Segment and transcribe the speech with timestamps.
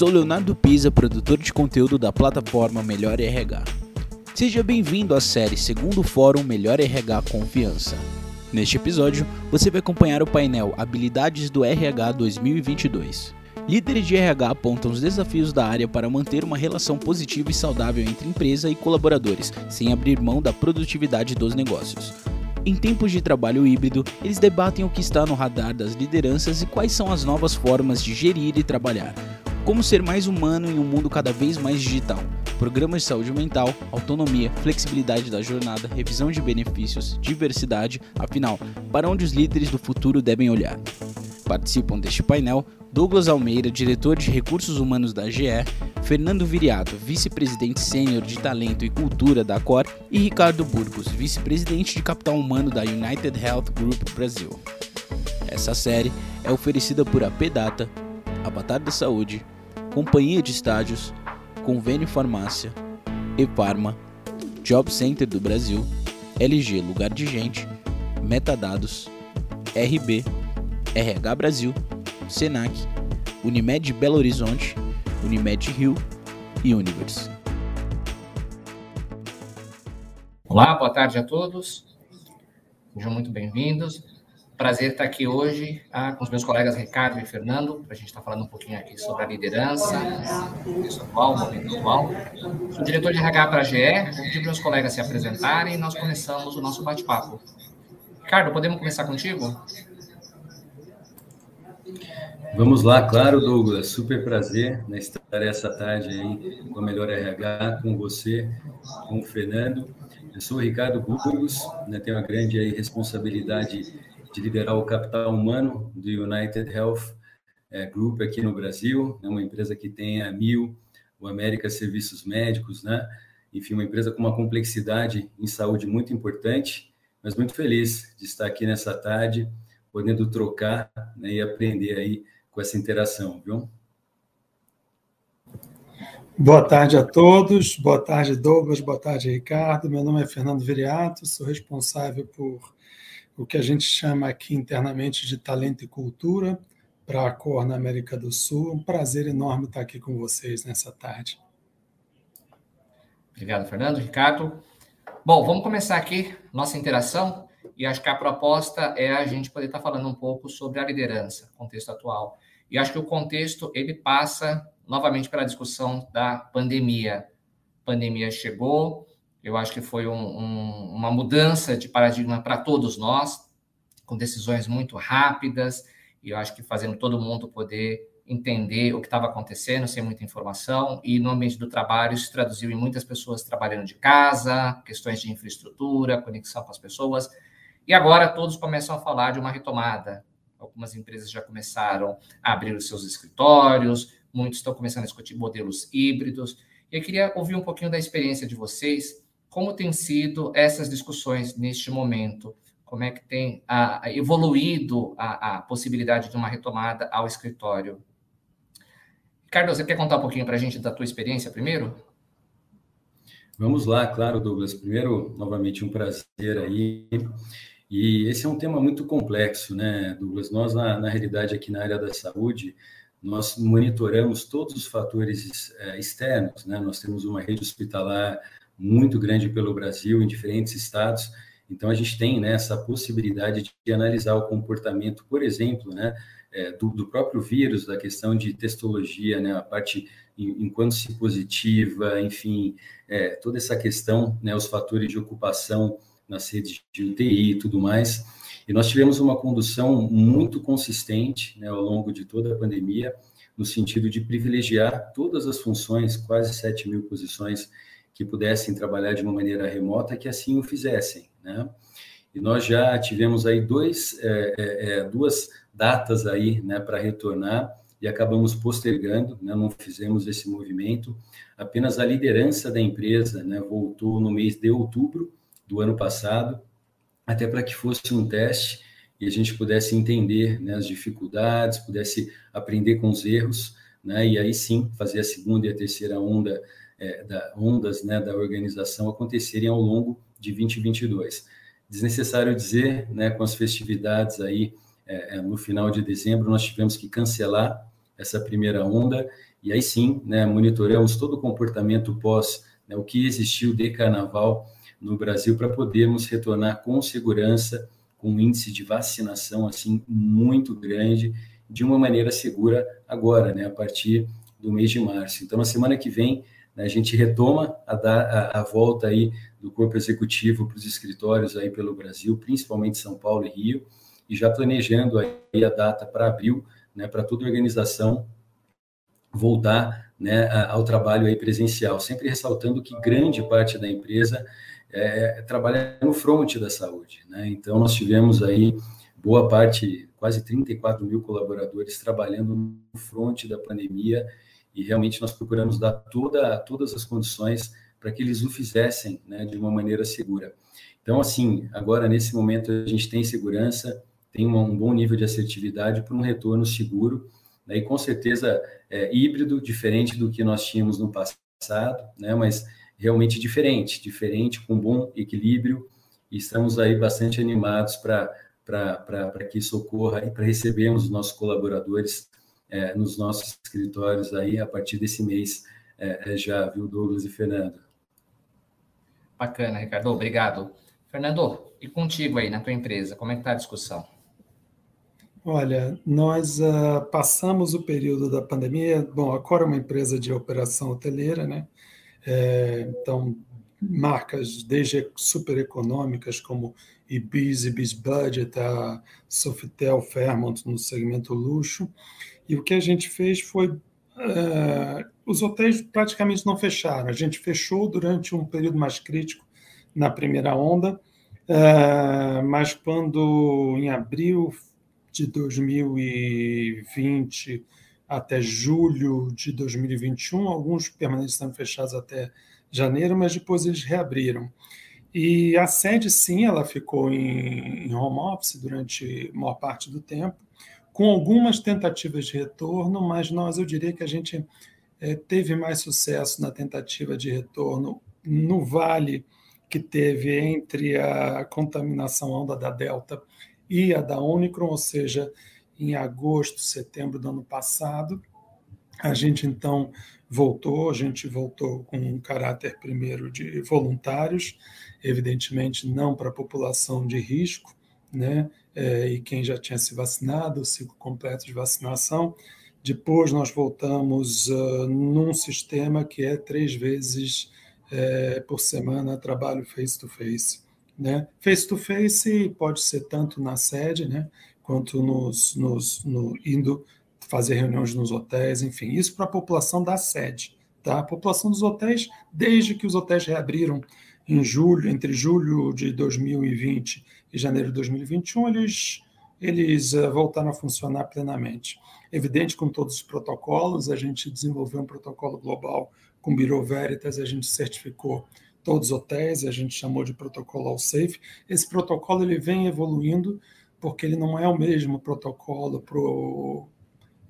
[0.00, 3.64] sou Leonardo Pisa, produtor de conteúdo da plataforma Melhor RH.
[4.34, 7.98] Seja bem-vindo à série Segundo Fórum Melhor RH Confiança.
[8.50, 13.34] Neste episódio, você vai acompanhar o painel Habilidades do RH 2022.
[13.68, 18.02] Líderes de RH apontam os desafios da área para manter uma relação positiva e saudável
[18.02, 22.14] entre empresa e colaboradores, sem abrir mão da produtividade dos negócios.
[22.64, 26.66] Em tempos de trabalho híbrido, eles debatem o que está no radar das lideranças e
[26.66, 29.14] quais são as novas formas de gerir e trabalhar.
[29.70, 32.18] Como ser mais humano em um mundo cada vez mais digital.
[32.58, 38.58] Programas de saúde mental, autonomia, flexibilidade da jornada, revisão de benefícios, diversidade, afinal,
[38.90, 40.76] para onde os líderes do futuro devem olhar.
[41.44, 45.64] Participam deste painel Douglas Almeida, diretor de recursos humanos da GE,
[46.02, 52.02] Fernando Viriato, vice-presidente sênior de talento e cultura da Cor, e Ricardo Burgos, vice-presidente de
[52.02, 54.50] capital humano da United Health Group Brasil.
[55.46, 56.10] Essa série
[56.42, 57.88] é oferecida por AP Data,
[58.44, 59.44] Avatar da Saúde,
[59.94, 61.12] Companhia de Estádios,
[61.64, 62.72] Convênio Farmácia,
[63.36, 63.96] Eparma,
[64.62, 65.84] Job Center do Brasil,
[66.38, 67.66] LG Lugar de Gente,
[68.22, 69.10] Metadados,
[69.74, 70.24] RB,
[70.94, 71.74] RH Brasil
[72.28, 72.72] Senac,
[73.44, 74.76] Unimed Belo Horizonte,
[75.24, 75.94] Unimed Rio
[76.62, 77.28] e Univers.
[80.44, 81.84] Olá, boa tarde a todos.
[82.94, 84.04] Sejam muito bem-vindos.
[84.60, 88.08] Prazer estar aqui hoje ah, com os meus colegas Ricardo e Fernando, para a gente
[88.08, 89.98] estar falando um pouquinho aqui sobre a liderança,
[90.66, 92.10] o atual, momento atual.
[92.70, 95.78] Sou diretor de RH para a GE, vou pedir para meus colegas se apresentarem e
[95.78, 97.40] nós começamos o nosso bate-papo.
[98.22, 99.58] Ricardo, podemos começar contigo?
[102.54, 103.86] Vamos lá, claro, Douglas.
[103.86, 108.46] Super prazer né, estar essa tarde aí com a Melhor RH, com você,
[109.08, 109.88] com o Fernando.
[110.34, 115.34] Eu sou o Ricardo Burgos, né, tenho a grande aí, responsabilidade de liderar o capital
[115.34, 117.14] humano do United Health
[117.70, 120.76] é, Group aqui no Brasil, é uma empresa que tem a Mil,
[121.18, 123.06] o América Serviços Médicos, né?
[123.52, 128.46] Enfim, uma empresa com uma complexidade em saúde muito importante, mas muito feliz de estar
[128.46, 129.48] aqui nessa tarde,
[129.92, 133.68] podendo trocar né, e aprender aí com essa interação, viu?
[136.38, 139.90] Boa tarde a todos, boa tarde Douglas, boa tarde Ricardo.
[139.90, 142.72] Meu nome é Fernando Viriato, sou responsável por
[143.40, 146.60] o que a gente chama aqui internamente de talento e cultura
[147.06, 148.74] para a Cor na América do Sul.
[148.74, 151.40] Um prazer enorme estar aqui com vocês nessa tarde.
[153.30, 153.96] Obrigado, Fernando.
[153.96, 154.62] Ricardo.
[155.24, 159.66] Bom, vamos começar aqui nossa interação e acho que a proposta é a gente poder
[159.66, 162.38] estar falando um pouco sobre a liderança, contexto atual.
[162.70, 167.26] E acho que o contexto ele passa novamente pela discussão da pandemia.
[167.82, 169.06] A pandemia chegou,
[169.42, 173.48] eu acho que foi um, um, uma mudança de paradigma para todos nós,
[174.04, 175.84] com decisões muito rápidas,
[176.22, 180.22] e eu acho que fazendo todo mundo poder entender o que estava acontecendo sem muita
[180.22, 184.80] informação, e no ambiente do trabalho isso se traduziu em muitas pessoas trabalhando de casa,
[184.84, 187.28] questões de infraestrutura, conexão com as pessoas,
[187.86, 190.24] e agora todos começam a falar de uma retomada,
[190.60, 195.88] Algumas empresas já começaram a abrir os seus escritórios, muitos estão começando a discutir modelos
[195.90, 196.58] híbridos.
[196.92, 201.56] E eu queria ouvir um pouquinho da experiência de vocês, como tem sido essas discussões
[201.56, 203.62] neste momento, como é que tem
[204.06, 208.00] evoluído a, a possibilidade de uma retomada ao escritório.
[209.50, 211.94] Carlos, você quer contar um pouquinho para a gente da tua experiência primeiro?
[213.58, 214.72] Vamos lá, claro, Douglas.
[214.72, 216.24] Primeiro, novamente, um prazer
[216.58, 217.08] aí.
[217.90, 220.50] E esse é um tema muito complexo, né, Douglas?
[220.50, 222.74] Nós, na, na realidade, aqui na área da saúde,
[223.22, 226.78] nós monitoramos todos os fatores é, externos, né?
[226.80, 228.40] Nós temos uma rede hospitalar
[228.80, 231.30] muito grande pelo Brasil, em diferentes estados,
[231.70, 236.14] então a gente tem né, essa possibilidade de, analisar o comportamento, por exemplo, né,
[236.50, 242.20] é, do, do, próprio vírus, da questão de testologia, né, a parte enquanto se positiva,
[242.20, 242.74] enfim,
[243.06, 247.78] é, toda essa questão, né, os fatores de ocupação nas redes de UTI e tudo
[247.78, 248.24] mais.
[248.66, 253.14] E nós tivemos uma condução muito consistente né, ao longo de toda a pandemia,
[253.56, 257.70] no sentido de privilegiar todas as funções, quase 7 mil posições,
[258.14, 261.30] que pudessem trabalhar de uma maneira remota, que assim o fizessem.
[261.42, 261.68] Né?
[262.34, 267.74] E nós já tivemos aí dois, é, é, é duas datas aí né, para retornar
[268.00, 271.16] e acabamos postergando, né, não fizemos esse movimento.
[271.56, 275.32] Apenas a liderança da empresa né, voltou no mês de outubro,
[275.66, 276.60] do ano passado,
[277.26, 278.80] até para que fosse um teste
[279.20, 284.38] e a gente pudesse entender né, as dificuldades, pudesse aprender com os erros, né, e
[284.38, 286.60] aí sim fazer a segunda e a terceira onda
[287.00, 291.46] é, da, ondas né, da organização acontecerem ao longo de 2022.
[291.88, 294.74] Desnecessário dizer, né, com as festividades aí
[295.06, 297.84] é, é, no final de dezembro, nós tivemos que cancelar
[298.16, 299.28] essa primeira onda
[299.62, 304.66] e aí sim, né, monitoramos todo o comportamento pós, né, o que existiu de carnaval
[305.00, 307.88] no Brasil, para podermos retornar com segurança,
[308.18, 311.32] com um índice de vacinação assim muito grande,
[311.68, 315.42] de uma maneira segura agora, né, a partir do mês de março.
[315.42, 316.44] Então, na semana que vem,
[316.82, 321.70] a gente retoma a, a, a volta aí do corpo executivo para os escritórios aí
[321.70, 323.86] pelo Brasil, principalmente São Paulo e Rio,
[324.28, 328.26] e já planejando aí a data para abril, né, para toda a organização
[329.32, 334.44] voltar né, ao trabalho aí presencial, sempre ressaltando que grande parte da empresa
[334.92, 337.20] é, trabalha no front da saúde.
[337.28, 337.48] Né?
[337.48, 338.76] Então, nós tivemos aí
[339.16, 344.26] boa parte, quase 34 mil colaboradores trabalhando no front da pandemia
[344.74, 349.44] e realmente nós procuramos dar toda, todas as condições para que eles o fizessem né,
[349.44, 350.54] de uma maneira segura.
[351.02, 354.02] Então, assim, agora nesse momento a gente tem segurança,
[354.32, 357.28] tem um bom nível de assertividade para um retorno seguro,
[357.66, 362.64] né, e com certeza é, híbrido, diferente do que nós tínhamos no passado, né, mas
[362.96, 365.88] realmente diferente, diferente, com bom equilíbrio,
[366.30, 368.28] e estamos aí bastante animados para
[369.50, 372.29] que isso ocorra e para recebermos os nossos colaboradores
[372.70, 375.64] é, nos nossos escritórios aí a partir desse mês
[375.98, 377.78] é, é já, viu, Douglas e Fernando?
[379.38, 380.70] Bacana, Ricardo, obrigado.
[381.08, 384.06] Fernando, e contigo aí na tua empresa, como é que está a discussão?
[385.44, 389.02] Olha, nós uh, passamos o período da pandemia.
[389.02, 391.66] Bom, a Cora é uma empresa de operação hoteleira, né?
[392.26, 393.34] É, então,
[393.80, 396.74] marcas desde super econômicas como
[397.08, 401.88] Ibis, Ibis Budget, a Sofitel, Fairmont no segmento luxo.
[402.48, 403.68] E o que a gente fez foi.
[403.68, 407.08] Uh, os hotéis praticamente não fecharam.
[407.08, 409.46] A gente fechou durante um período mais crítico
[409.94, 411.00] na primeira onda,
[411.48, 414.52] uh, mas quando em abril
[415.10, 417.64] de 2020
[418.08, 422.32] até julho de 2021, alguns permaneceram fechados até
[422.70, 424.50] janeiro, mas depois eles reabriram.
[425.12, 430.36] E a sede, sim, ela ficou em, home office durante a maior parte do tempo,
[430.92, 434.44] com algumas tentativas de retorno, mas nós, eu diria que a gente
[435.00, 439.24] é, teve mais sucesso na tentativa de retorno no vale
[439.68, 443.22] que teve entre a contaminação onda da Delta
[443.68, 445.32] e a da Omicron, ou seja,
[445.78, 448.20] em agosto, setembro do ano passado.
[449.00, 449.92] A gente então
[450.30, 454.56] voltou, a gente voltou com um caráter primeiro de voluntários,
[455.02, 457.74] evidentemente não para a população de risco,
[458.12, 458.48] né?
[458.72, 462.36] É, e quem já tinha se vacinado, o ciclo completo de vacinação.
[462.82, 467.50] Depois nós voltamos uh, num sistema que é três vezes
[467.90, 470.60] é, por semana trabalho face-to-face.
[470.96, 471.26] Né?
[471.40, 474.30] Face-to-face pode ser tanto na sede, né?
[474.62, 476.86] quanto nos, nos no, indo
[477.30, 480.58] fazer reuniões nos hotéis, enfim, isso para a população da sede.
[480.82, 480.98] Tá?
[480.98, 483.80] A população dos hotéis, desde que os hotéis reabriram
[484.28, 489.02] em julho, entre julho de 2020 e janeiro de 2021, eles,
[489.40, 491.78] eles uh, voltaram a funcionar plenamente.
[492.12, 497.18] Evidente, com todos os protocolos, a gente desenvolveu um protocolo global com o Bureau Veritas,
[497.18, 498.26] a gente certificou
[498.64, 501.20] todos os hotéis, a gente chamou de protocolo All Safe.
[501.48, 503.40] Esse protocolo ele vem evoluindo,
[503.80, 505.98] porque ele não é o mesmo protocolo para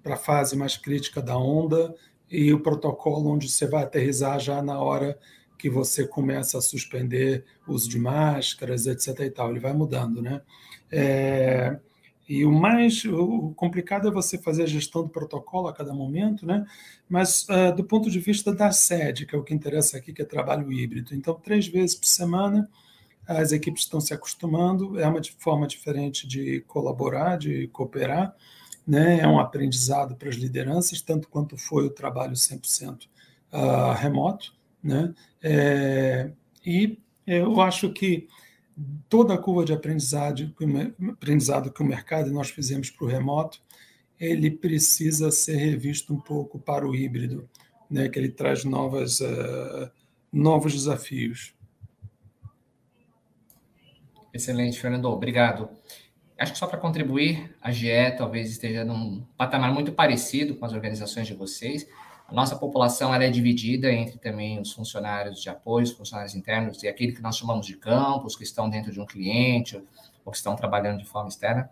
[0.04, 1.94] a fase mais crítica da onda
[2.30, 5.18] e o protocolo onde você vai aterrizar já na hora
[5.58, 9.20] que você começa a suspender uso de máscaras, etc.
[9.20, 9.50] e tal.
[9.50, 10.40] Ele vai mudando, né?
[10.90, 11.78] É,
[12.26, 16.46] e o mais o complicado é você fazer a gestão do protocolo a cada momento,
[16.46, 16.64] né?
[17.08, 20.22] Mas uh, do ponto de vista da sede, que é o que interessa aqui, que
[20.22, 21.12] é trabalho híbrido.
[21.14, 22.70] Então, três vezes por semana,
[23.26, 28.34] as equipes estão se acostumando, é uma forma diferente de colaborar, de cooperar,
[28.90, 29.20] né?
[29.20, 33.06] É um aprendizado para as lideranças, tanto quanto foi o trabalho 100%
[33.52, 35.14] uh, remoto, né?
[35.40, 36.32] É,
[36.66, 38.26] e eu acho que
[39.08, 40.52] toda a curva de aprendizado,
[41.12, 43.62] aprendizado que o mercado e nós fizemos para o remoto,
[44.18, 47.48] ele precisa ser revisto um pouco para o híbrido,
[47.88, 49.88] né, que ele traz novas, uh,
[50.32, 51.54] novos desafios.
[54.34, 55.04] Excelente, Fernando.
[55.04, 55.68] Obrigado.
[56.40, 60.72] Acho que só para contribuir, a GE talvez esteja num patamar muito parecido com as
[60.72, 61.86] organizações de vocês.
[62.26, 66.82] A nossa população ela é dividida entre também os funcionários de apoio, os funcionários internos
[66.82, 69.76] e aquele que nós chamamos de campos, que estão dentro de um cliente
[70.24, 71.70] ou que estão trabalhando de forma externa.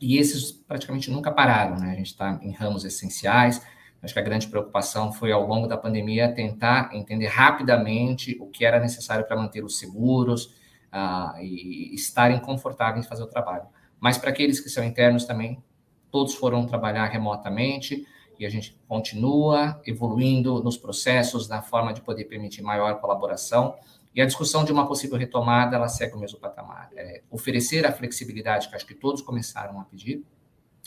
[0.00, 1.92] E esses praticamente nunca pararam, né?
[1.92, 3.60] A gente está em ramos essenciais.
[4.02, 8.64] Acho que a grande preocupação foi, ao longo da pandemia, tentar entender rapidamente o que
[8.64, 10.46] era necessário para manter os seguros
[10.90, 13.68] uh, e estarem confortáveis em fazer o trabalho.
[14.00, 15.62] Mas para aqueles que são internos também,
[16.10, 18.06] todos foram trabalhar remotamente
[18.38, 23.76] e a gente continua evoluindo nos processos, na forma de poder permitir maior colaboração.
[24.14, 26.88] E a discussão de uma possível retomada, ela segue o mesmo patamar.
[26.96, 30.24] É oferecer a flexibilidade que acho que todos começaram a pedir,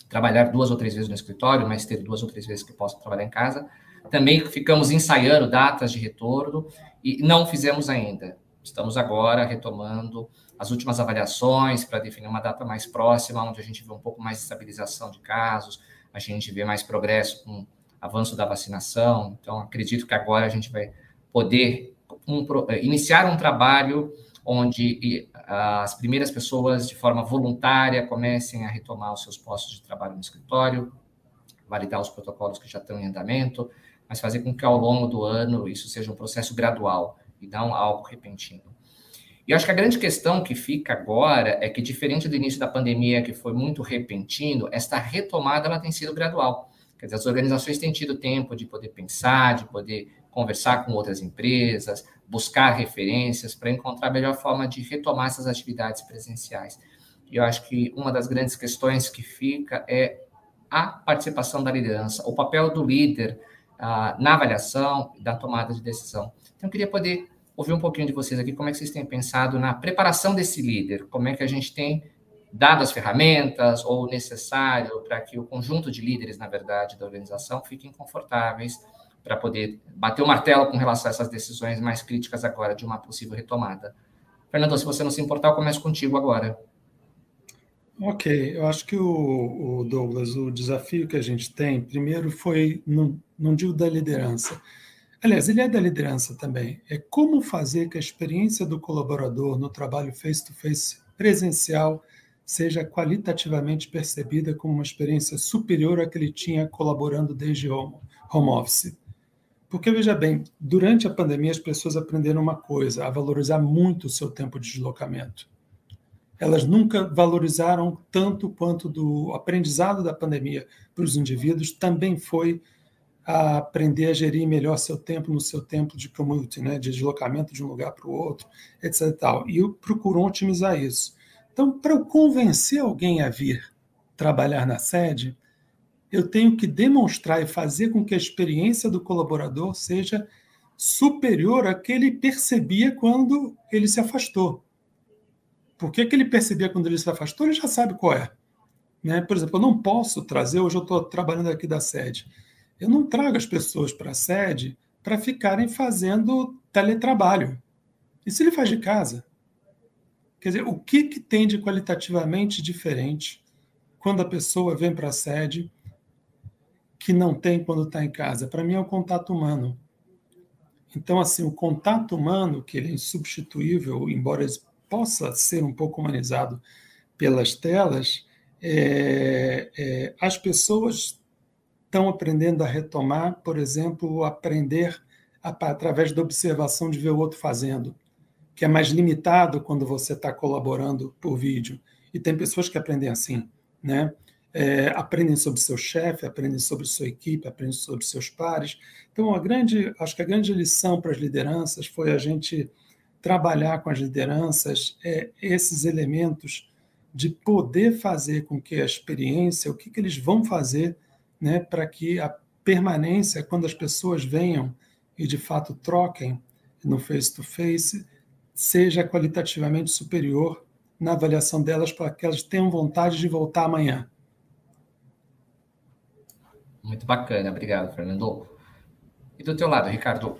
[0.09, 2.99] trabalhar duas ou três vezes no escritório, mas ter duas ou três vezes que possa
[2.99, 3.69] trabalhar em casa.
[4.09, 6.67] Também ficamos ensaiando datas de retorno
[7.03, 8.37] e não fizemos ainda.
[8.63, 13.83] Estamos agora retomando as últimas avaliações para definir uma data mais próxima, onde a gente
[13.83, 15.81] vê um pouco mais de estabilização de casos,
[16.13, 17.65] a gente vê mais progresso com
[17.99, 19.37] avanço da vacinação.
[19.41, 20.91] Então, acredito que agora a gente vai
[21.31, 21.95] poder
[22.27, 24.13] um, eh, iniciar um trabalho
[24.45, 30.15] onde as primeiras pessoas, de forma voluntária, comecem a retomar os seus postos de trabalho
[30.15, 30.91] no escritório,
[31.67, 33.69] validar os protocolos que já estão em andamento,
[34.07, 37.73] mas fazer com que ao longo do ano isso seja um processo gradual e não
[37.73, 38.72] algo repentino.
[39.45, 42.67] E acho que a grande questão que fica agora é que, diferente do início da
[42.67, 46.71] pandemia, que foi muito repentino, esta retomada ela tem sido gradual.
[46.97, 51.21] Quer dizer, as organizações têm tido tempo de poder pensar, de poder conversar com outras
[51.21, 56.79] empresas, buscar referências para encontrar a melhor forma de retomar essas atividades presenciais.
[57.29, 60.21] E eu acho que uma das grandes questões que fica é
[60.71, 63.39] a participação da liderança, o papel do líder
[63.77, 66.31] ah, na avaliação da tomada de decisão.
[66.55, 69.05] Então, eu queria poder ouvir um pouquinho de vocês aqui, como é que vocês têm
[69.05, 72.03] pensado na preparação desse líder, como é que a gente tem
[72.51, 77.63] dado as ferramentas ou necessário para que o conjunto de líderes, na verdade, da organização
[77.63, 78.77] fiquem confortáveis
[79.23, 82.97] para poder bater o martelo com relação a essas decisões mais críticas agora de uma
[82.97, 83.95] possível retomada.
[84.51, 86.59] Fernando, se você não se importar, eu começo contigo agora.
[87.99, 92.83] Ok, eu acho que o, o Douglas, o desafio que a gente tem, primeiro foi,
[92.85, 94.61] não, não digo da liderança,
[95.23, 96.81] Aliás, ele é da liderança também.
[96.89, 102.03] É como fazer que a experiência do colaborador no trabalho face-to-face presencial
[102.45, 107.95] seja qualitativamente percebida como uma experiência superior à que ele tinha colaborando desde home,
[108.29, 108.97] home office.
[109.69, 114.09] Porque, veja bem, durante a pandemia as pessoas aprenderam uma coisa, a valorizar muito o
[114.09, 115.49] seu tempo de deslocamento.
[116.37, 122.61] Elas nunca valorizaram tanto quanto do aprendizado da pandemia para os indivíduos também foi
[123.25, 127.53] a aprender a gerir melhor seu tempo no seu tempo de commute, né, de deslocamento
[127.53, 128.47] de um lugar para o outro,
[128.81, 129.17] etc.
[129.17, 129.49] Tal.
[129.49, 131.15] e procurou otimizar isso.
[131.51, 133.63] Então, para eu convencer alguém a vir
[134.17, 135.37] trabalhar na sede,
[136.11, 140.27] eu tenho que demonstrar e fazer com que a experiência do colaborador seja
[140.77, 144.63] superior à que ele percebia quando ele se afastou.
[145.77, 147.47] Por que, que ele percebia quando ele se afastou?
[147.47, 148.31] Ele já sabe qual é.
[149.03, 149.21] Né?
[149.21, 152.25] Por exemplo, eu não posso trazer, hoje eu estou trabalhando aqui da sede,
[152.83, 157.57] eu não trago as pessoas para a sede para ficarem fazendo teletrabalho.
[158.25, 159.25] E se ele faz de casa?
[160.39, 163.41] Quer dizer, o que, que tem de qualitativamente diferente
[163.97, 165.71] quando a pessoa vem para a sede
[166.99, 168.47] que não tem quando está em casa?
[168.47, 169.79] Para mim é o contato humano.
[170.93, 174.51] Então, assim, o contato humano, que ele é insubstituível, embora ele
[174.89, 176.61] possa ser um pouco humanizado
[177.17, 178.25] pelas telas,
[178.61, 181.22] é, é, as pessoas
[181.93, 184.99] estão aprendendo a retomar, por exemplo, aprender
[185.43, 187.95] a, através da observação de ver o outro fazendo,
[188.55, 191.79] que é mais limitado quando você está colaborando por vídeo.
[192.11, 193.47] E tem pessoas que aprendem assim,
[193.81, 194.11] né?
[194.55, 198.79] É, aprendem sobre seu chefe, aprendem sobre sua equipe, aprendem sobre seus pares.
[199.11, 202.69] Então, a grande, acho que a grande lição para as lideranças foi a gente
[203.21, 206.71] trabalhar com as lideranças é, esses elementos
[207.13, 210.97] de poder fazer com que a experiência, o que, que eles vão fazer
[211.43, 212.33] né, para que a
[212.63, 214.73] permanência, quando as pessoas venham
[215.17, 216.41] e de fato troquem
[216.81, 218.07] no face-to-face,
[218.53, 220.65] seja qualitativamente superior
[220.97, 224.09] na avaliação delas para que elas tenham vontade de voltar amanhã.
[226.81, 228.47] Muito bacana, obrigado, Fernando.
[229.37, 230.39] E do teu lado, Ricardo?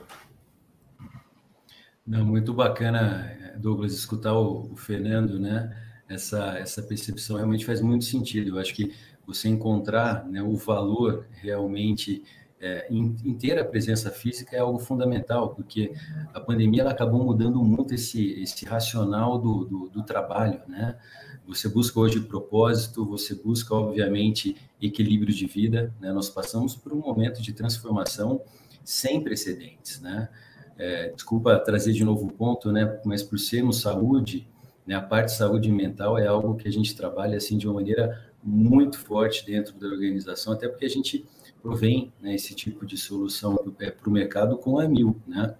[2.07, 5.77] Não, muito bacana, Douglas, escutar o, o Fernando, né?
[6.07, 8.51] Essa, essa percepção realmente faz muito sentido.
[8.51, 8.93] Eu acho que
[9.25, 12.23] você encontrar né, o valor realmente
[12.63, 15.91] é, em, ter a presença física é algo fundamental, porque
[16.33, 20.97] a pandemia ela acabou mudando muito esse, esse racional do, do, do trabalho, né?
[21.45, 26.13] Você busca hoje propósito, você busca, obviamente, equilíbrio de vida, né?
[26.13, 28.41] Nós passamos por um momento de transformação
[28.81, 30.29] sem precedentes, né?
[30.77, 32.97] É, desculpa trazer de novo o ponto, né?
[33.03, 34.47] Mas por sermos saúde,
[34.87, 34.95] né?
[34.95, 38.32] A parte de saúde mental é algo que a gente trabalha assim de uma maneira
[38.43, 41.25] muito forte dentro da organização, até porque a gente
[41.61, 45.55] provém né, esse tipo de solução para o mercado com a mil, né?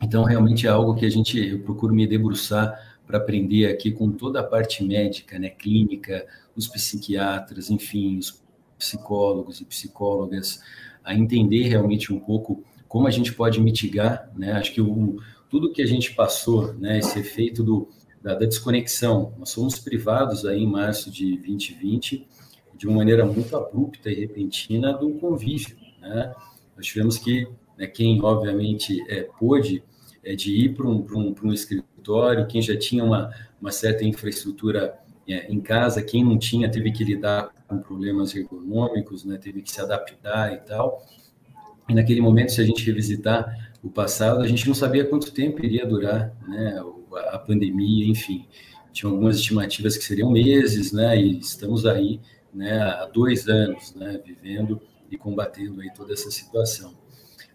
[0.00, 4.10] Então, realmente é algo que a gente, eu procuro me debruçar para aprender aqui com
[4.10, 8.42] toda a parte médica, né, clínica, os psiquiatras, enfim, os
[8.78, 10.60] psicólogos e psicólogas
[11.04, 14.52] a entender realmente um pouco como a gente pode mitigar, né?
[14.52, 15.16] Acho que o,
[15.48, 17.88] tudo que a gente passou, né, esse efeito do,
[18.22, 22.26] da, da desconexão, nós fomos privados aí em março de 2020
[22.76, 26.34] de uma maneira muito abrupta e repentina do convívio, né?
[26.76, 29.84] Nós tivemos que, né, quem obviamente é, pôde,
[30.24, 34.98] é, de ir para um, um, um escritório, quem já tinha uma, uma certa infraestrutura
[35.28, 39.70] é, em casa, quem não tinha teve que lidar com problemas ergonômicos, né, teve que
[39.70, 41.06] se adaptar e tal.
[41.88, 45.64] E naquele momento, se a gente revisitar o passado, a gente não sabia quanto tempo
[45.64, 46.82] iria durar né,
[47.16, 48.46] a pandemia, enfim.
[48.92, 52.20] Tinha algumas estimativas que seriam meses, né, e estamos aí
[52.52, 56.94] né, há dois anos, né, vivendo e combatendo aí toda essa situação.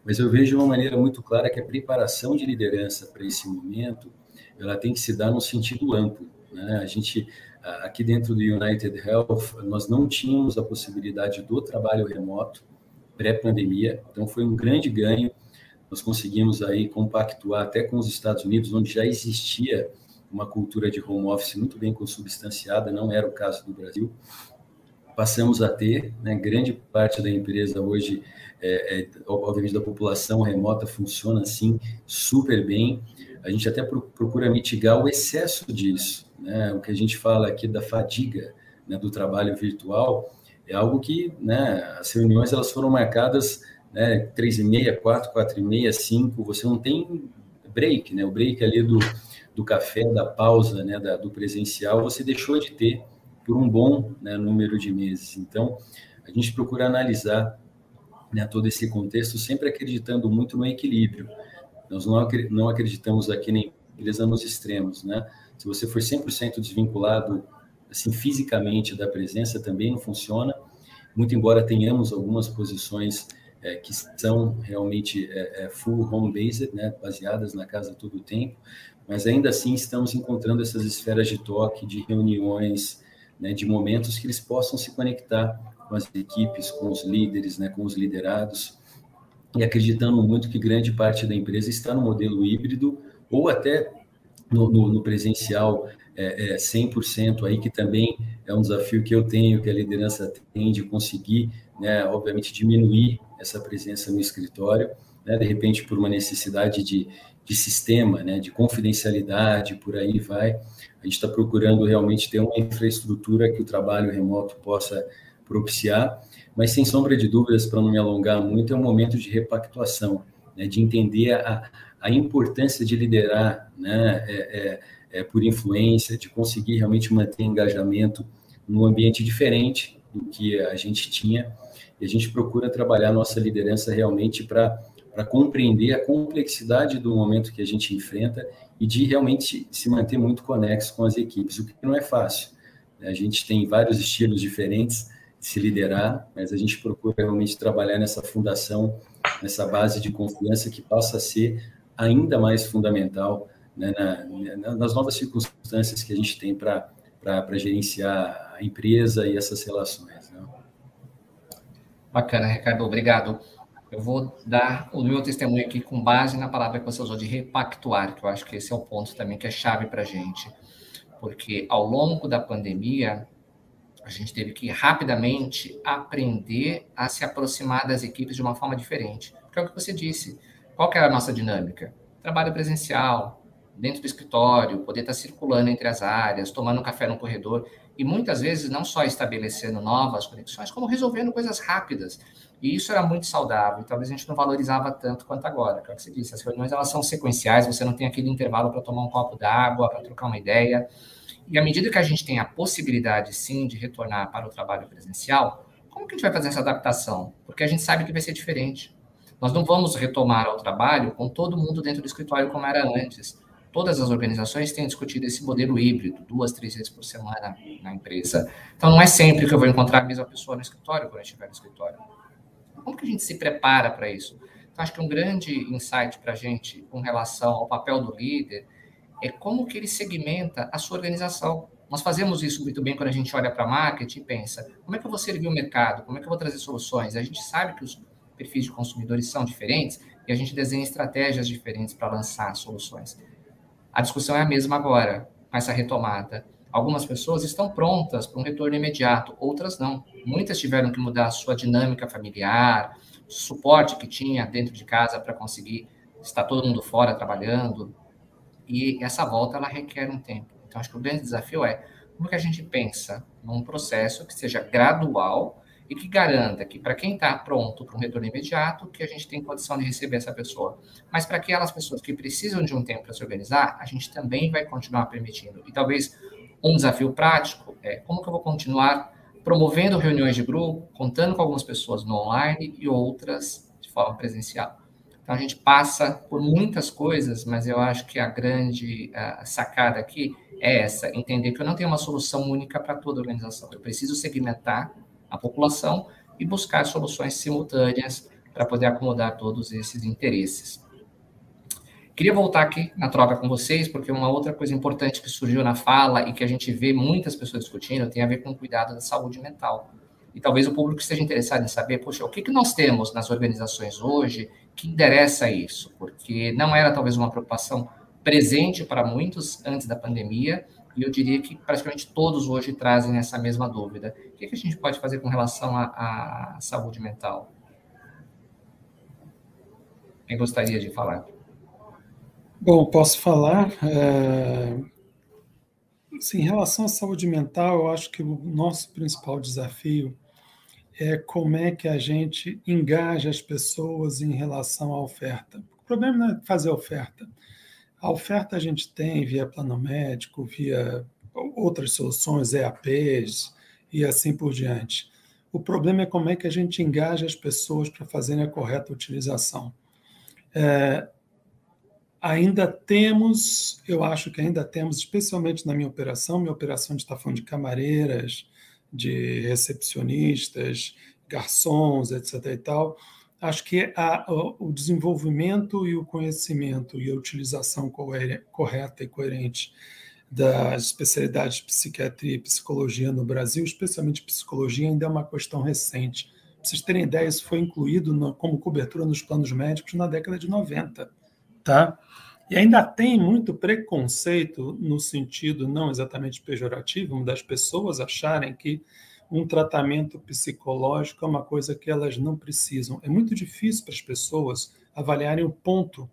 [0.03, 3.47] Mas eu vejo de uma maneira muito clara que a preparação de liderança para esse
[3.47, 4.11] momento,
[4.59, 6.27] ela tem que se dar no sentido amplo.
[6.51, 6.79] Né?
[6.81, 7.27] A gente
[7.83, 12.63] aqui dentro do United Health, nós não tínhamos a possibilidade do trabalho remoto
[13.17, 15.31] pré-pandemia, então foi um grande ganho.
[15.89, 19.89] Nós conseguimos aí compactuar até com os Estados Unidos, onde já existia
[20.31, 24.11] uma cultura de home office muito bem consubstanciada, não era o caso do Brasil.
[25.15, 28.21] Passamos a ter, né, grande parte da empresa hoje,
[28.61, 33.01] é, é, obviamente da população remota, funciona assim super bem.
[33.43, 36.73] A gente até procura mitigar o excesso disso, né?
[36.73, 38.53] O que a gente fala aqui da fadiga
[38.87, 40.31] né, do trabalho virtual
[40.67, 43.63] é algo que, né, as reuniões elas foram marcadas,
[43.97, 47.27] né, três e meia, quatro, quatro e meia, cinco, você não tem
[47.73, 48.23] break, né?
[48.23, 48.99] O break ali do,
[49.55, 53.01] do café, da pausa, né, da, do presencial, você deixou de ter
[53.43, 55.35] por um bom né, número de meses.
[55.35, 55.79] Então,
[56.23, 57.59] a gente procura analisar
[58.31, 61.27] né, todo esse contexto, sempre acreditando muito no equilíbrio.
[61.89, 65.27] Nós não, não acreditamos aqui nem empresa nos extremos, né?
[65.57, 67.43] Se você for 100% desvinculado,
[67.89, 70.53] assim, fisicamente da presença, também não funciona.
[71.15, 73.27] Muito embora tenhamos algumas posições
[73.61, 78.55] é, que são realmente é, é, full home-based, né, baseadas na casa todo o tempo,
[79.07, 83.03] mas ainda assim estamos encontrando essas esferas de toque, de reuniões,
[83.39, 87.69] né, de momentos que eles possam se conectar com as equipes, com os líderes, né,
[87.69, 88.77] com os liderados,
[89.55, 93.91] e acreditando muito que grande parte da empresa está no modelo híbrido ou até
[94.51, 99.23] no, no, no presencial é, é 100% aí, que também é um desafio que eu
[99.23, 104.89] tenho, que a liderança tem de conseguir, né, obviamente, diminuir essa presença no escritório,
[105.25, 107.07] né, de repente por uma necessidade de,
[107.43, 110.51] de sistema, né, de confidencialidade, por aí vai.
[110.51, 115.05] A gente está procurando realmente ter uma infraestrutura que o trabalho remoto possa
[115.45, 116.21] propiciar,
[116.55, 120.23] mas sem sombra de dúvidas, para não me alongar muito, é um momento de repactuação,
[120.55, 121.69] né, de entender a,
[122.01, 128.25] a importância de liderar né, é, é, é, por influência, de conseguir realmente manter engajamento
[128.67, 131.55] num ambiente diferente do que a gente tinha.
[131.99, 134.79] E a gente procura trabalhar nossa liderança realmente para
[135.29, 138.47] compreender a complexidade do momento que a gente enfrenta
[138.79, 142.49] e de realmente se manter muito conexo com as equipes, o que não é fácil.
[143.01, 147.97] A gente tem vários estilos diferentes de se liderar, mas a gente procura realmente trabalhar
[147.97, 148.99] nessa fundação,
[149.41, 151.63] nessa base de confiança que passa a ser
[151.95, 156.91] ainda mais fundamental né, na, nas novas circunstâncias que a gente tem para
[157.53, 160.26] gerenciar a empresa e essas relações.
[162.17, 163.39] Bacana, Ricardo, obrigado.
[163.91, 167.27] Eu vou dar o meu testemunho aqui com base na palavra que você usou de
[167.27, 170.03] repactuar, que eu acho que esse é o ponto também que é chave para a
[170.03, 170.51] gente.
[171.19, 173.27] Porque ao longo da pandemia,
[174.03, 179.35] a gente teve que rapidamente aprender a se aproximar das equipes de uma forma diferente.
[179.43, 180.39] Porque é o que você disse,
[180.75, 181.93] qual que é a nossa dinâmica?
[182.23, 183.43] Trabalho presencial,
[183.77, 188.03] dentro do escritório, poder estar circulando entre as áreas, tomando um café no corredor e
[188.03, 192.19] muitas vezes não só estabelecendo novas conexões, como resolvendo coisas rápidas.
[192.61, 195.81] E isso era muito saudável, e talvez a gente não valorizava tanto quanto agora.
[195.85, 199.03] Como você disse, as reuniões elas são sequenciais, você não tem aquele intervalo para tomar
[199.03, 200.87] um copo d'água, para trocar uma ideia.
[201.47, 204.87] E à medida que a gente tem a possibilidade, sim, de retornar para o trabalho
[204.87, 207.33] presencial, como que a gente vai fazer essa adaptação?
[207.45, 208.95] Porque a gente sabe que vai ser diferente.
[209.39, 213.39] Nós não vamos retomar ao trabalho com todo mundo dentro do escritório como era antes.
[213.71, 218.51] Todas as organizações têm discutido esse modelo híbrido, duas, três vezes por semana na empresa.
[218.75, 221.21] Então, não é sempre que eu vou encontrar a mesma pessoa no escritório quando eu
[221.21, 221.97] estiver no escritório.
[222.83, 224.39] Como que a gente se prepara para isso?
[224.71, 228.65] Então, acho que um grande insight para a gente com relação ao papel do líder
[229.21, 231.67] é como que ele segmenta a sua organização.
[231.89, 234.99] Nós fazemos isso muito bem quando a gente olha para marketing e pensa, como é
[234.99, 236.03] que eu vou servir o mercado?
[236.03, 237.15] Como é que eu vou trazer soluções?
[237.15, 238.01] A gente sabe que os
[238.37, 243.17] perfis de consumidores são diferentes e a gente desenha estratégias diferentes para lançar soluções.
[243.97, 246.45] A discussão é a mesma agora, com essa retomada.
[246.71, 250.05] Algumas pessoas estão prontas para um retorno imediato, outras não.
[250.23, 252.95] Muitas tiveram que mudar a sua dinâmica familiar,
[253.27, 255.87] suporte que tinha dentro de casa para conseguir
[256.21, 257.91] estar todo mundo fora trabalhando.
[258.67, 260.53] E essa volta ela requer um tempo.
[260.67, 261.83] Então acho que o grande desafio é
[262.15, 266.95] como que a gente pensa num processo que seja gradual e que garanta que para
[266.95, 270.33] quem está pronto para um retorno imediato, que a gente tem condição de receber essa
[270.33, 270.79] pessoa.
[271.11, 274.51] Mas para aquelas pessoas que precisam de um tempo para se organizar, a gente também
[274.51, 275.63] vai continuar permitindo.
[275.67, 276.17] E talvez
[276.63, 281.41] um desafio prático é como que eu vou continuar promovendo reuniões de grupo, contando com
[281.41, 284.77] algumas pessoas no online e outras de forma presencial.
[285.23, 289.11] Então a gente passa por muitas coisas, mas eu acho que a grande
[289.45, 293.21] sacada aqui é essa: entender que eu não tenho uma solução única para toda a
[293.21, 293.69] organização.
[293.71, 294.93] Eu preciso segmentar
[295.29, 296.07] a população
[296.39, 300.85] e buscar soluções simultâneas para poder acomodar todos esses interesses.
[302.15, 305.75] Queria voltar aqui na troca com vocês, porque uma outra coisa importante que surgiu na
[305.75, 308.95] fala e que a gente vê muitas pessoas discutindo tem a ver com o cuidado
[308.95, 309.91] da saúde mental.
[310.33, 313.29] E talvez o público esteja interessado em saber, poxa, o que, que nós temos nas
[313.29, 315.93] organizações hoje que interessa isso?
[315.99, 317.87] Porque não era talvez uma preocupação
[318.23, 323.37] presente para muitos antes da pandemia, e eu diria que praticamente todos hoje trazem essa
[323.37, 324.15] mesma dúvida.
[324.37, 327.51] Que, que a gente pode fazer com relação à, saúde mental?
[330.27, 331.25] Quem gostaria de falar?
[332.61, 333.71] Bom, posso falar.
[333.83, 334.79] É...
[336.19, 340.15] Sim, em relação à saúde mental, eu acho que o nosso principal desafio
[340.99, 345.63] é como é que a gente engaja as pessoas em relação à oferta.
[345.79, 347.27] O problema não é fazer oferta.
[347.99, 353.56] A oferta a gente tem via plano médico, via outras soluções, EAPs
[353.91, 355.09] e assim por diante.
[355.51, 358.93] O problema é como é que a gente engaja as pessoas para fazerem a correta
[358.93, 359.73] utilização.
[360.53, 361.07] É,
[362.21, 367.35] ainda temos, eu acho que ainda temos, especialmente na minha operação, minha operação de falando
[367.35, 368.47] de camareiras,
[368.91, 370.95] de recepcionistas,
[371.27, 372.45] garçons, etc.
[372.45, 372.97] e tal.
[373.39, 374.25] Acho que a,
[374.59, 379.73] o desenvolvimento e o conhecimento e a utilização correta e coerente
[380.29, 386.31] das especialidades de psiquiatria e psicologia no Brasil, especialmente psicologia, ainda é uma questão recente.
[386.57, 390.37] Para vocês terem ideia, isso foi incluído no, como cobertura nos planos médicos na década
[390.37, 391.09] de 90.
[391.63, 391.97] Tá?
[392.49, 398.83] E ainda tem muito preconceito no sentido não exatamente pejorativo, das pessoas acharem que
[399.29, 402.99] um tratamento psicológico é uma coisa que elas não precisam.
[403.03, 406.09] É muito difícil para as pessoas avaliarem o ponto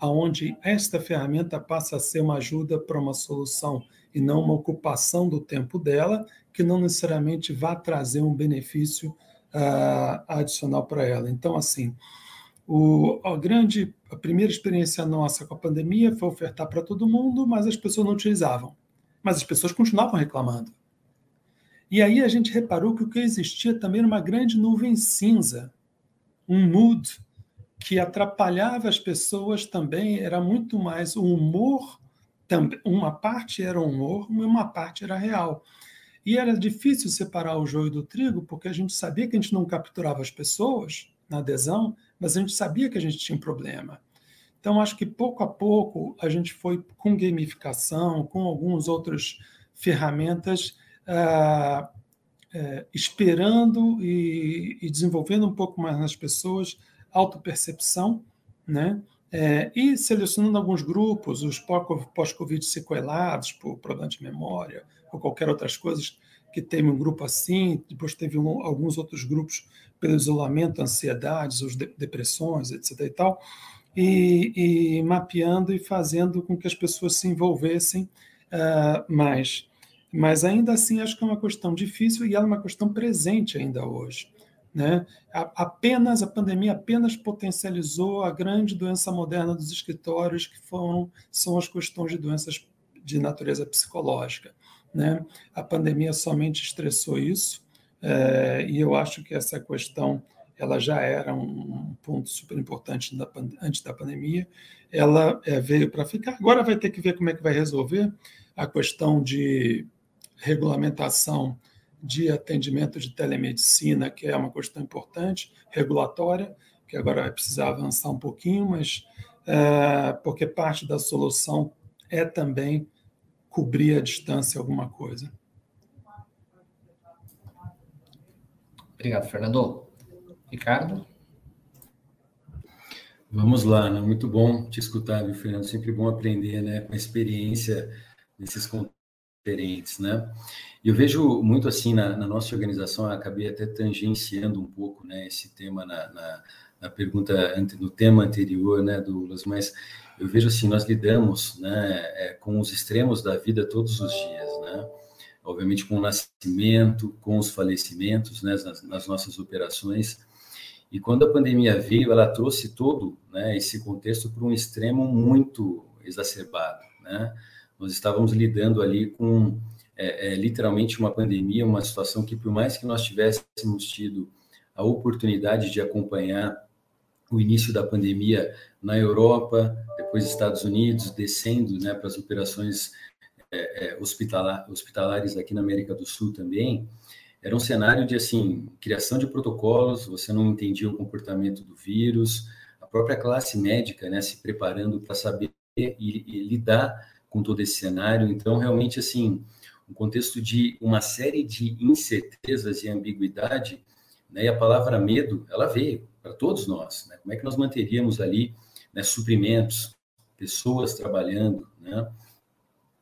[0.00, 3.82] aonde esta ferramenta passa a ser uma ajuda para uma solução
[4.14, 9.10] e não uma ocupação do tempo dela, que não necessariamente vai trazer um benefício
[9.54, 11.30] uh, adicional para ela.
[11.30, 11.94] Então, assim,
[12.66, 17.46] o, a grande, a primeira experiência nossa com a pandemia foi ofertar para todo mundo,
[17.46, 18.74] mas as pessoas não utilizavam.
[19.22, 20.72] Mas as pessoas continuavam reclamando.
[21.90, 25.72] E aí a gente reparou que o que existia também era uma grande nuvem cinza,
[26.48, 27.20] um mood
[27.80, 31.98] que atrapalhava as pessoas também, era muito mais o humor,
[32.84, 35.64] uma parte era humor e uma parte era real.
[36.24, 39.54] E era difícil separar o joio do trigo, porque a gente sabia que a gente
[39.54, 43.40] não capturava as pessoas na adesão, mas a gente sabia que a gente tinha um
[43.40, 44.00] problema.
[44.58, 49.38] Então, acho que pouco a pouco a gente foi com gamificação, com algumas outras
[49.74, 50.76] ferramentas,
[52.52, 56.78] é, esperando e, e, desenvolvendo um pouco mais nas pessoas
[57.12, 58.22] autopercepção,
[58.66, 59.00] né?
[59.32, 65.76] É, e selecionando alguns grupos, os pós-Covid sequelados por problema de memória ou qualquer outras
[65.76, 66.18] coisas
[66.52, 69.68] que teve um grupo assim, depois teve um, alguns outros grupos
[70.00, 73.00] pelo isolamento, ansiedades, os de, depressões, etc.
[73.00, 73.40] e tal,
[73.96, 74.52] e,
[74.96, 78.08] e, mapeando e fazendo com que as pessoas se envolvessem
[78.52, 79.68] uh, mais.
[80.12, 83.58] Mas ainda assim acho que é uma questão difícil e ela é uma questão presente
[83.58, 84.28] ainda hoje.
[84.72, 85.04] Né?
[85.32, 91.66] Apenas a pandemia apenas potencializou a grande doença moderna dos escritórios, que foram são as
[91.66, 92.66] questões de doenças
[93.04, 94.54] de natureza psicológica.
[94.94, 95.24] Né?
[95.54, 97.62] A pandemia somente estressou isso,
[98.02, 100.22] é, e eu acho que essa questão
[100.56, 103.28] ela já era um ponto super importante da,
[103.62, 104.46] antes da pandemia,
[104.92, 106.32] ela é, veio para ficar.
[106.32, 108.12] Agora vai ter que ver como é que vai resolver
[108.56, 109.86] a questão de
[110.36, 111.58] regulamentação
[112.02, 116.56] de atendimento de telemedicina, que é uma questão importante, regulatória,
[116.88, 119.06] que agora vai precisar avançar um pouquinho, mas
[119.46, 121.72] é, porque parte da solução
[122.08, 122.88] é também
[123.48, 125.32] cobrir a distância alguma coisa.
[128.94, 129.86] Obrigado, Fernando.
[130.50, 131.06] Ricardo?
[133.30, 134.00] Vamos lá, né?
[134.00, 135.64] muito bom te escutar, viu, Fernando?
[135.64, 137.88] Sempre bom aprender né, com a experiência
[138.36, 138.99] nesses contextos
[139.50, 140.28] diferentes, né?
[140.84, 145.54] Eu vejo muito assim na, na nossa organização, acabei até tangenciando um pouco, né, esse
[145.54, 146.42] tema na, na,
[146.80, 149.74] na pergunta, no tema anterior, né, Douglas, mas
[150.18, 154.60] eu vejo assim, nós lidamos, né, é, com os extremos da vida todos os dias,
[154.62, 154.88] né?
[155.42, 160.18] Obviamente com o nascimento, com os falecimentos, né, nas, nas nossas operações,
[160.90, 165.84] e quando a pandemia veio, ela trouxe todo né, esse contexto para um extremo muito
[166.02, 166.80] exacerbado.
[167.02, 167.32] Né?
[167.80, 169.58] Nós estávamos lidando ali com
[169.96, 174.30] é, é, literalmente uma pandemia, uma situação que, por mais que nós tivéssemos tido
[174.74, 176.54] a oportunidade de acompanhar
[177.30, 182.92] o início da pandemia na Europa, depois Estados Unidos, descendo né, para as operações
[183.50, 186.86] é, é hospitalar, hospitalares aqui na América do Sul também,
[187.42, 192.46] era um cenário de assim criação de protocolos, você não entendia o comportamento do vírus,
[192.78, 197.76] a própria classe médica, né, se preparando para saber e, e, lidar com todo esse
[197.76, 198.28] cenário.
[198.28, 199.42] Então, realmente assim,
[199.88, 203.82] um contexto de uma série de incertezas e ambiguidade,
[204.28, 207.06] né, e a palavra medo, ela veio para todos nós.
[207.08, 207.16] Né?
[207.22, 208.54] Como é que nós manteríamos ali
[208.92, 209.96] né, suprimentos,
[210.36, 212.06] pessoas trabalhando, né?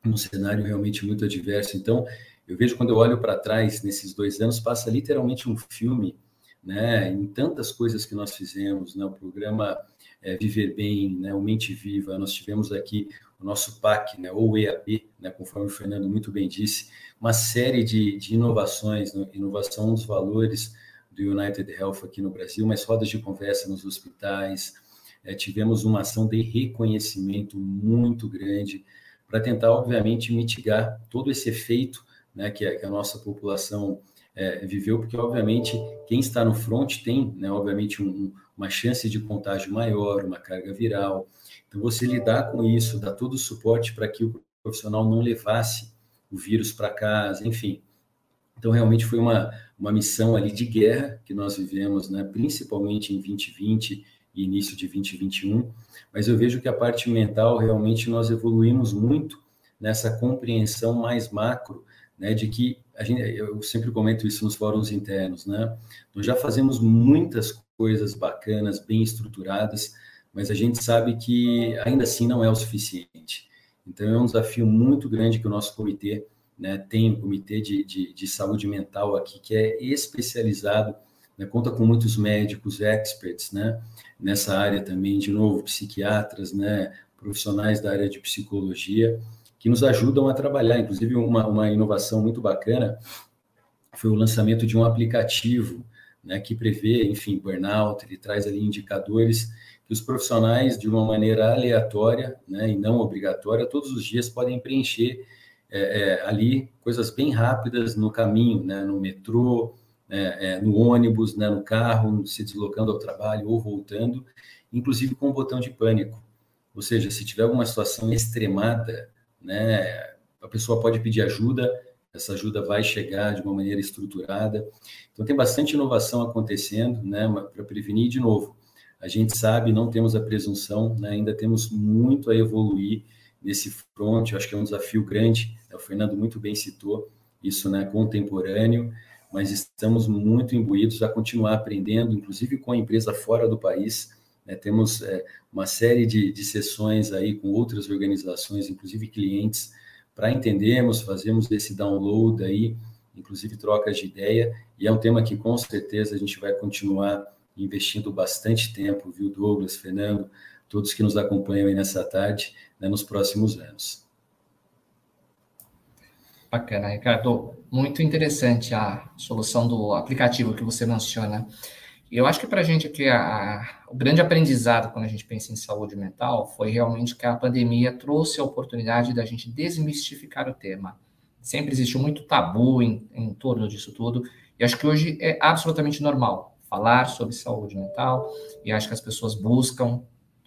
[0.03, 1.75] num cenário realmente muito adverso.
[1.77, 2.05] Então,
[2.47, 6.15] eu vejo quando eu olho para trás nesses dois anos, passa literalmente um filme,
[6.63, 9.77] né, em tantas coisas que nós fizemos, né, o programa
[10.21, 13.07] é, Viver Bem, né, o Mente Viva, nós tivemos aqui
[13.39, 17.83] o nosso PAC, né, ou EAP, né, conforme o Fernando muito bem disse, uma série
[17.83, 20.75] de, de inovações, né, inovação dos valores
[21.11, 24.73] do United Health aqui no Brasil, mas rodas de conversa nos hospitais,
[25.23, 28.85] é, tivemos uma ação de reconhecimento muito grande
[29.27, 34.01] para tentar, obviamente, mitigar todo esse efeito né, que, a, que a nossa população
[34.35, 39.19] é, viveu, porque, obviamente, quem está no front tem, né, obviamente, um, uma chance de
[39.19, 41.27] contágio maior, uma carga viral.
[41.69, 45.93] Então, você lidar com isso, dar todo o suporte para que o profissional não levasse
[46.29, 47.81] o vírus para casa, enfim.
[48.57, 53.17] Então, realmente foi uma, uma missão ali de guerra que nós vivemos, né, principalmente em
[53.21, 54.03] 2020
[54.35, 55.71] e início de 2021,
[56.11, 59.41] mas eu vejo que a parte mental realmente nós evoluímos muito
[59.79, 61.85] nessa compreensão mais macro
[62.17, 65.77] né, de que a gente, eu sempre comento isso nos fóruns internos, né?
[66.13, 69.93] Nós já fazemos muitas coisas bacanas, bem estruturadas,
[70.33, 73.49] mas a gente sabe que ainda assim não é o suficiente.
[73.85, 76.25] Então é um desafio muito grande que o nosso comitê
[76.57, 80.93] né, tem, um comitê de, de, de saúde mental aqui que é especializado,
[81.37, 83.81] né, conta com muitos médicos, experts, né,
[84.19, 89.19] nessa área também, de novo, psiquiatras, né, profissionais da área de psicologia,
[89.57, 90.79] que nos ajudam a trabalhar.
[90.79, 92.99] Inclusive, uma, uma inovação muito bacana
[93.93, 95.85] foi o lançamento de um aplicativo
[96.23, 99.49] né, que prevê, enfim, burnout, ele traz ali indicadores
[99.89, 104.59] que os profissionais, de uma maneira aleatória né, e não obrigatória, todos os dias podem
[104.59, 105.25] preencher
[105.67, 109.73] é, é, ali coisas bem rápidas no caminho, né, no metrô,
[110.07, 114.23] é, é no ônibus, né, no carro, se deslocando ao trabalho ou voltando,
[114.71, 116.23] inclusive com o botão de pânico.
[116.75, 119.09] Ou seja, se tiver alguma situação extremada,
[119.41, 120.07] né?
[120.39, 121.67] A pessoa pode pedir ajuda,
[122.13, 124.69] essa ajuda vai chegar de uma maneira estruturada.
[125.11, 128.55] Então tem bastante inovação acontecendo, né, para prevenir de novo.
[128.99, 133.03] A gente sabe, não temos a presunção, né, ainda temos muito a evoluir
[133.41, 137.09] nesse front, eu acho que é um desafio grande, né, o Fernando muito bem citou
[137.41, 138.93] isso, né, contemporâneo,
[139.31, 144.09] mas estamos muito imbuídos a continuar aprendendo, inclusive com a empresa fora do país,
[144.49, 144.55] né?
[144.55, 149.71] Temos é, uma série de, de sessões aí com outras organizações, inclusive clientes,
[150.15, 152.75] para entendermos, fazermos esse download aí,
[153.15, 157.23] inclusive trocas de ideia, e é um tema que com certeza a gente vai continuar
[157.63, 160.29] investindo bastante tempo, viu, Douglas, Fernando,
[160.67, 164.07] todos que nos acompanham aí nessa tarde, né, nos próximos anos.
[166.51, 167.53] Bacana, Ricardo.
[167.69, 171.47] Muito interessante a solução do aplicativo que você menciona.
[172.11, 175.53] Eu acho que para a gente aqui, a, o grande aprendizado quando a gente pensa
[175.53, 180.53] em saúde mental foi realmente que a pandemia trouxe a oportunidade da gente desmistificar o
[180.55, 180.99] tema.
[181.39, 184.23] Sempre existiu muito tabu em, em torno disso tudo,
[184.59, 188.31] e acho que hoje é absolutamente normal falar sobre saúde mental,
[188.63, 190.03] e acho que as pessoas buscam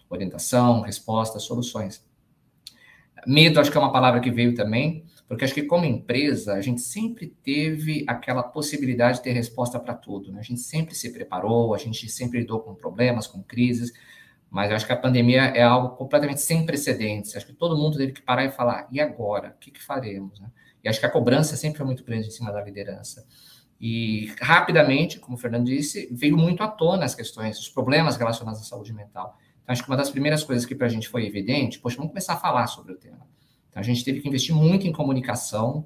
[0.09, 2.05] orientação, respostas, soluções.
[3.25, 6.61] Medo, acho que é uma palavra que veio também, porque acho que como empresa, a
[6.61, 10.31] gente sempre teve aquela possibilidade de ter resposta para tudo.
[10.31, 10.39] Né?
[10.39, 13.93] A gente sempre se preparou, a gente sempre lidou com problemas, com crises,
[14.49, 17.35] mas acho que a pandemia é algo completamente sem precedentes.
[17.35, 19.55] Acho que todo mundo teve que parar e falar, e agora?
[19.55, 20.39] O que, que faremos?
[20.39, 20.51] Né?
[20.83, 23.25] E acho que a cobrança sempre foi muito grande em cima da liderança.
[23.85, 28.61] E rapidamente, como o Fernando disse, veio muito à tona as questões, os problemas relacionados
[28.61, 29.37] à saúde mental.
[29.61, 32.11] Então, acho que uma das primeiras coisas que para a gente foi evidente, poxa, vamos
[32.11, 33.27] começar a falar sobre o tema.
[33.69, 35.85] Então, a gente teve que investir muito em comunicação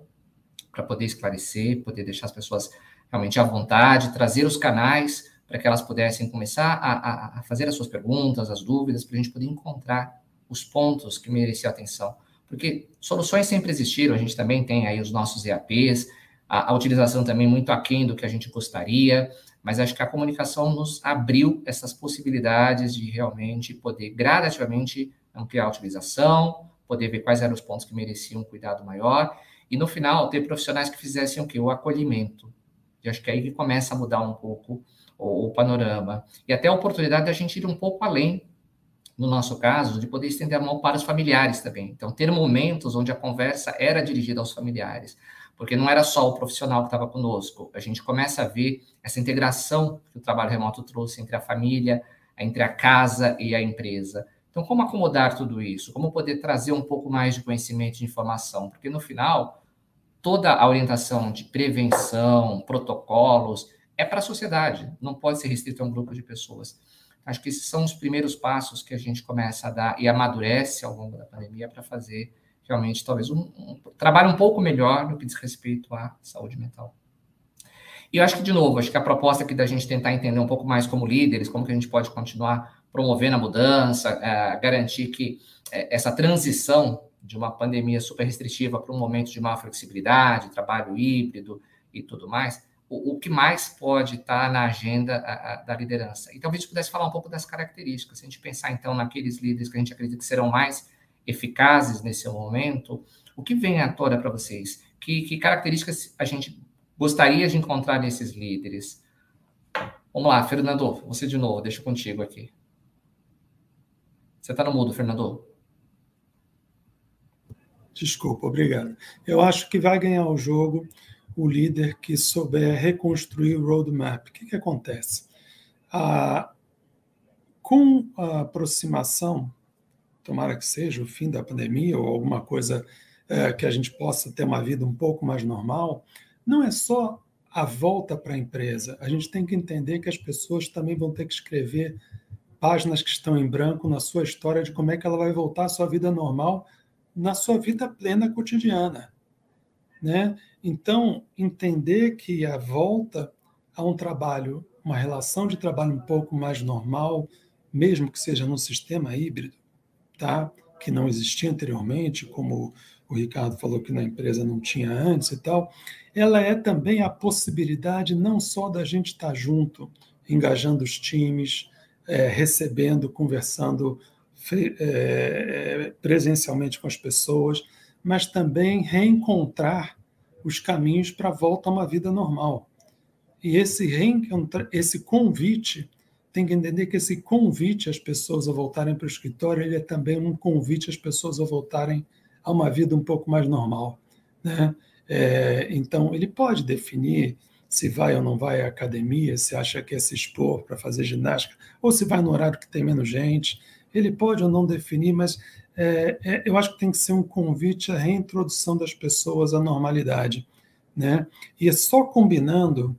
[0.72, 2.70] para poder esclarecer, poder deixar as pessoas
[3.10, 7.68] realmente à vontade, trazer os canais para que elas pudessem começar a, a, a fazer
[7.68, 12.16] as suas perguntas, as dúvidas, para a gente poder encontrar os pontos que mereciam atenção.
[12.48, 16.06] Porque soluções sempre existiram, a gente também tem aí os nossos EAPs,
[16.48, 19.30] a, a utilização também muito aquém do que a gente gostaria,
[19.62, 25.70] mas acho que a comunicação nos abriu essas possibilidades de realmente poder gradativamente ampliar a
[25.70, 29.38] utilização, poder ver quais eram os pontos que mereciam um cuidado maior,
[29.70, 31.60] e no final ter profissionais que fizessem o quê?
[31.60, 32.52] O acolhimento.
[33.04, 34.84] E acho que é aí que começa a mudar um pouco
[35.18, 36.24] o, o panorama.
[36.48, 38.48] E até a oportunidade da gente ir um pouco além,
[39.18, 41.90] no nosso caso, de poder estender a mão para os familiares também.
[41.90, 45.18] Então, ter momentos onde a conversa era dirigida aos familiares,
[45.58, 47.72] porque não era só o profissional que estava conosco.
[47.74, 52.04] A gente começa a ver essa integração que o trabalho remoto trouxe entre a família,
[52.38, 54.28] entre a casa e a empresa.
[54.52, 55.92] Então, como acomodar tudo isso?
[55.92, 58.70] Como poder trazer um pouco mais de conhecimento e informação?
[58.70, 59.64] Porque no final,
[60.22, 63.68] toda a orientação de prevenção, protocolos,
[63.98, 66.80] é para a sociedade, não pode ser restrito a um grupo de pessoas.
[67.26, 70.86] Acho que esses são os primeiros passos que a gente começa a dar e amadurece
[70.86, 72.32] ao longo da pandemia para fazer
[72.68, 76.96] realmente talvez um, um, trabalho um pouco melhor no que diz respeito à saúde mental.
[78.12, 80.40] E eu acho que, de novo, acho que a proposta aqui da gente tentar entender
[80.40, 84.58] um pouco mais como líderes, como que a gente pode continuar promovendo a mudança, é,
[84.60, 85.40] garantir que
[85.72, 90.98] é, essa transição de uma pandemia super restritiva para um momento de maior flexibilidade, trabalho
[90.98, 91.62] híbrido
[91.94, 96.34] e tudo mais, o, o que mais pode estar na agenda a, a, da liderança.
[96.34, 98.20] E talvez a gente pudesse falar um pouco das características.
[98.20, 100.90] Se a gente pensar, então, naqueles líderes que a gente acredita que serão mais
[101.28, 103.04] eficazes nesse momento,
[103.36, 104.84] o que vem à tona para vocês?
[105.00, 106.60] Que, que características a gente
[106.98, 109.04] gostaria de encontrar nesses líderes?
[110.14, 112.50] Vamos lá, Fernando, você de novo, deixa contigo aqui.
[114.42, 115.46] Você está no mudo, Fernando.
[117.94, 118.96] Desculpa, obrigado.
[119.26, 120.88] Eu acho que vai ganhar o jogo
[121.38, 124.28] o líder que souber reconstruir o roadmap.
[124.28, 125.28] O que, que acontece?
[125.92, 126.52] Ah,
[127.62, 129.54] com a aproximação,
[130.28, 132.86] tomara que seja o fim da pandemia ou alguma coisa
[133.30, 136.04] é, que a gente possa ter uma vida um pouco mais normal,
[136.46, 138.98] não é só a volta para a empresa.
[139.00, 141.96] A gente tem que entender que as pessoas também vão ter que escrever
[142.60, 145.66] páginas que estão em branco na sua história de como é que ela vai voltar
[145.66, 146.68] à sua vida normal,
[147.16, 149.14] na sua vida plena cotidiana.
[150.02, 150.38] Né?
[150.62, 153.32] Então, entender que a volta
[153.74, 157.30] a um trabalho, uma relação de trabalho um pouco mais normal,
[157.72, 159.56] mesmo que seja num sistema híbrido,
[160.18, 160.52] tá?
[160.80, 162.74] que não existia anteriormente, como
[163.10, 165.72] o Ricardo falou que na empresa não tinha antes e tal,
[166.14, 169.92] ela é também a possibilidade não só da gente estar junto,
[170.28, 171.70] engajando os times,
[172.08, 174.00] é, recebendo, conversando
[174.52, 177.64] é, presencialmente com as pessoas,
[178.04, 179.98] mas também reencontrar
[180.44, 182.70] os caminhos para a volta a uma vida normal.
[183.44, 183.88] E esse
[184.72, 185.90] esse convite,
[186.38, 189.80] tem que entender que esse convite às pessoas a voltarem para o escritório, ele é
[189.80, 192.06] também um convite às pessoas a voltarem
[192.44, 193.98] a uma vida um pouco mais normal.
[194.44, 194.76] Né?
[195.10, 197.36] É, então, ele pode definir
[197.68, 201.04] se vai ou não vai à academia, se acha que é se expor para fazer
[201.06, 203.60] ginástica, ou se vai no horário que tem menos gente.
[203.92, 205.40] Ele pode ou não definir, mas
[205.76, 209.60] é, é, eu acho que tem que ser um convite à reintrodução das pessoas à
[209.60, 210.48] normalidade.
[210.96, 211.26] Né?
[211.60, 212.96] E é só combinando,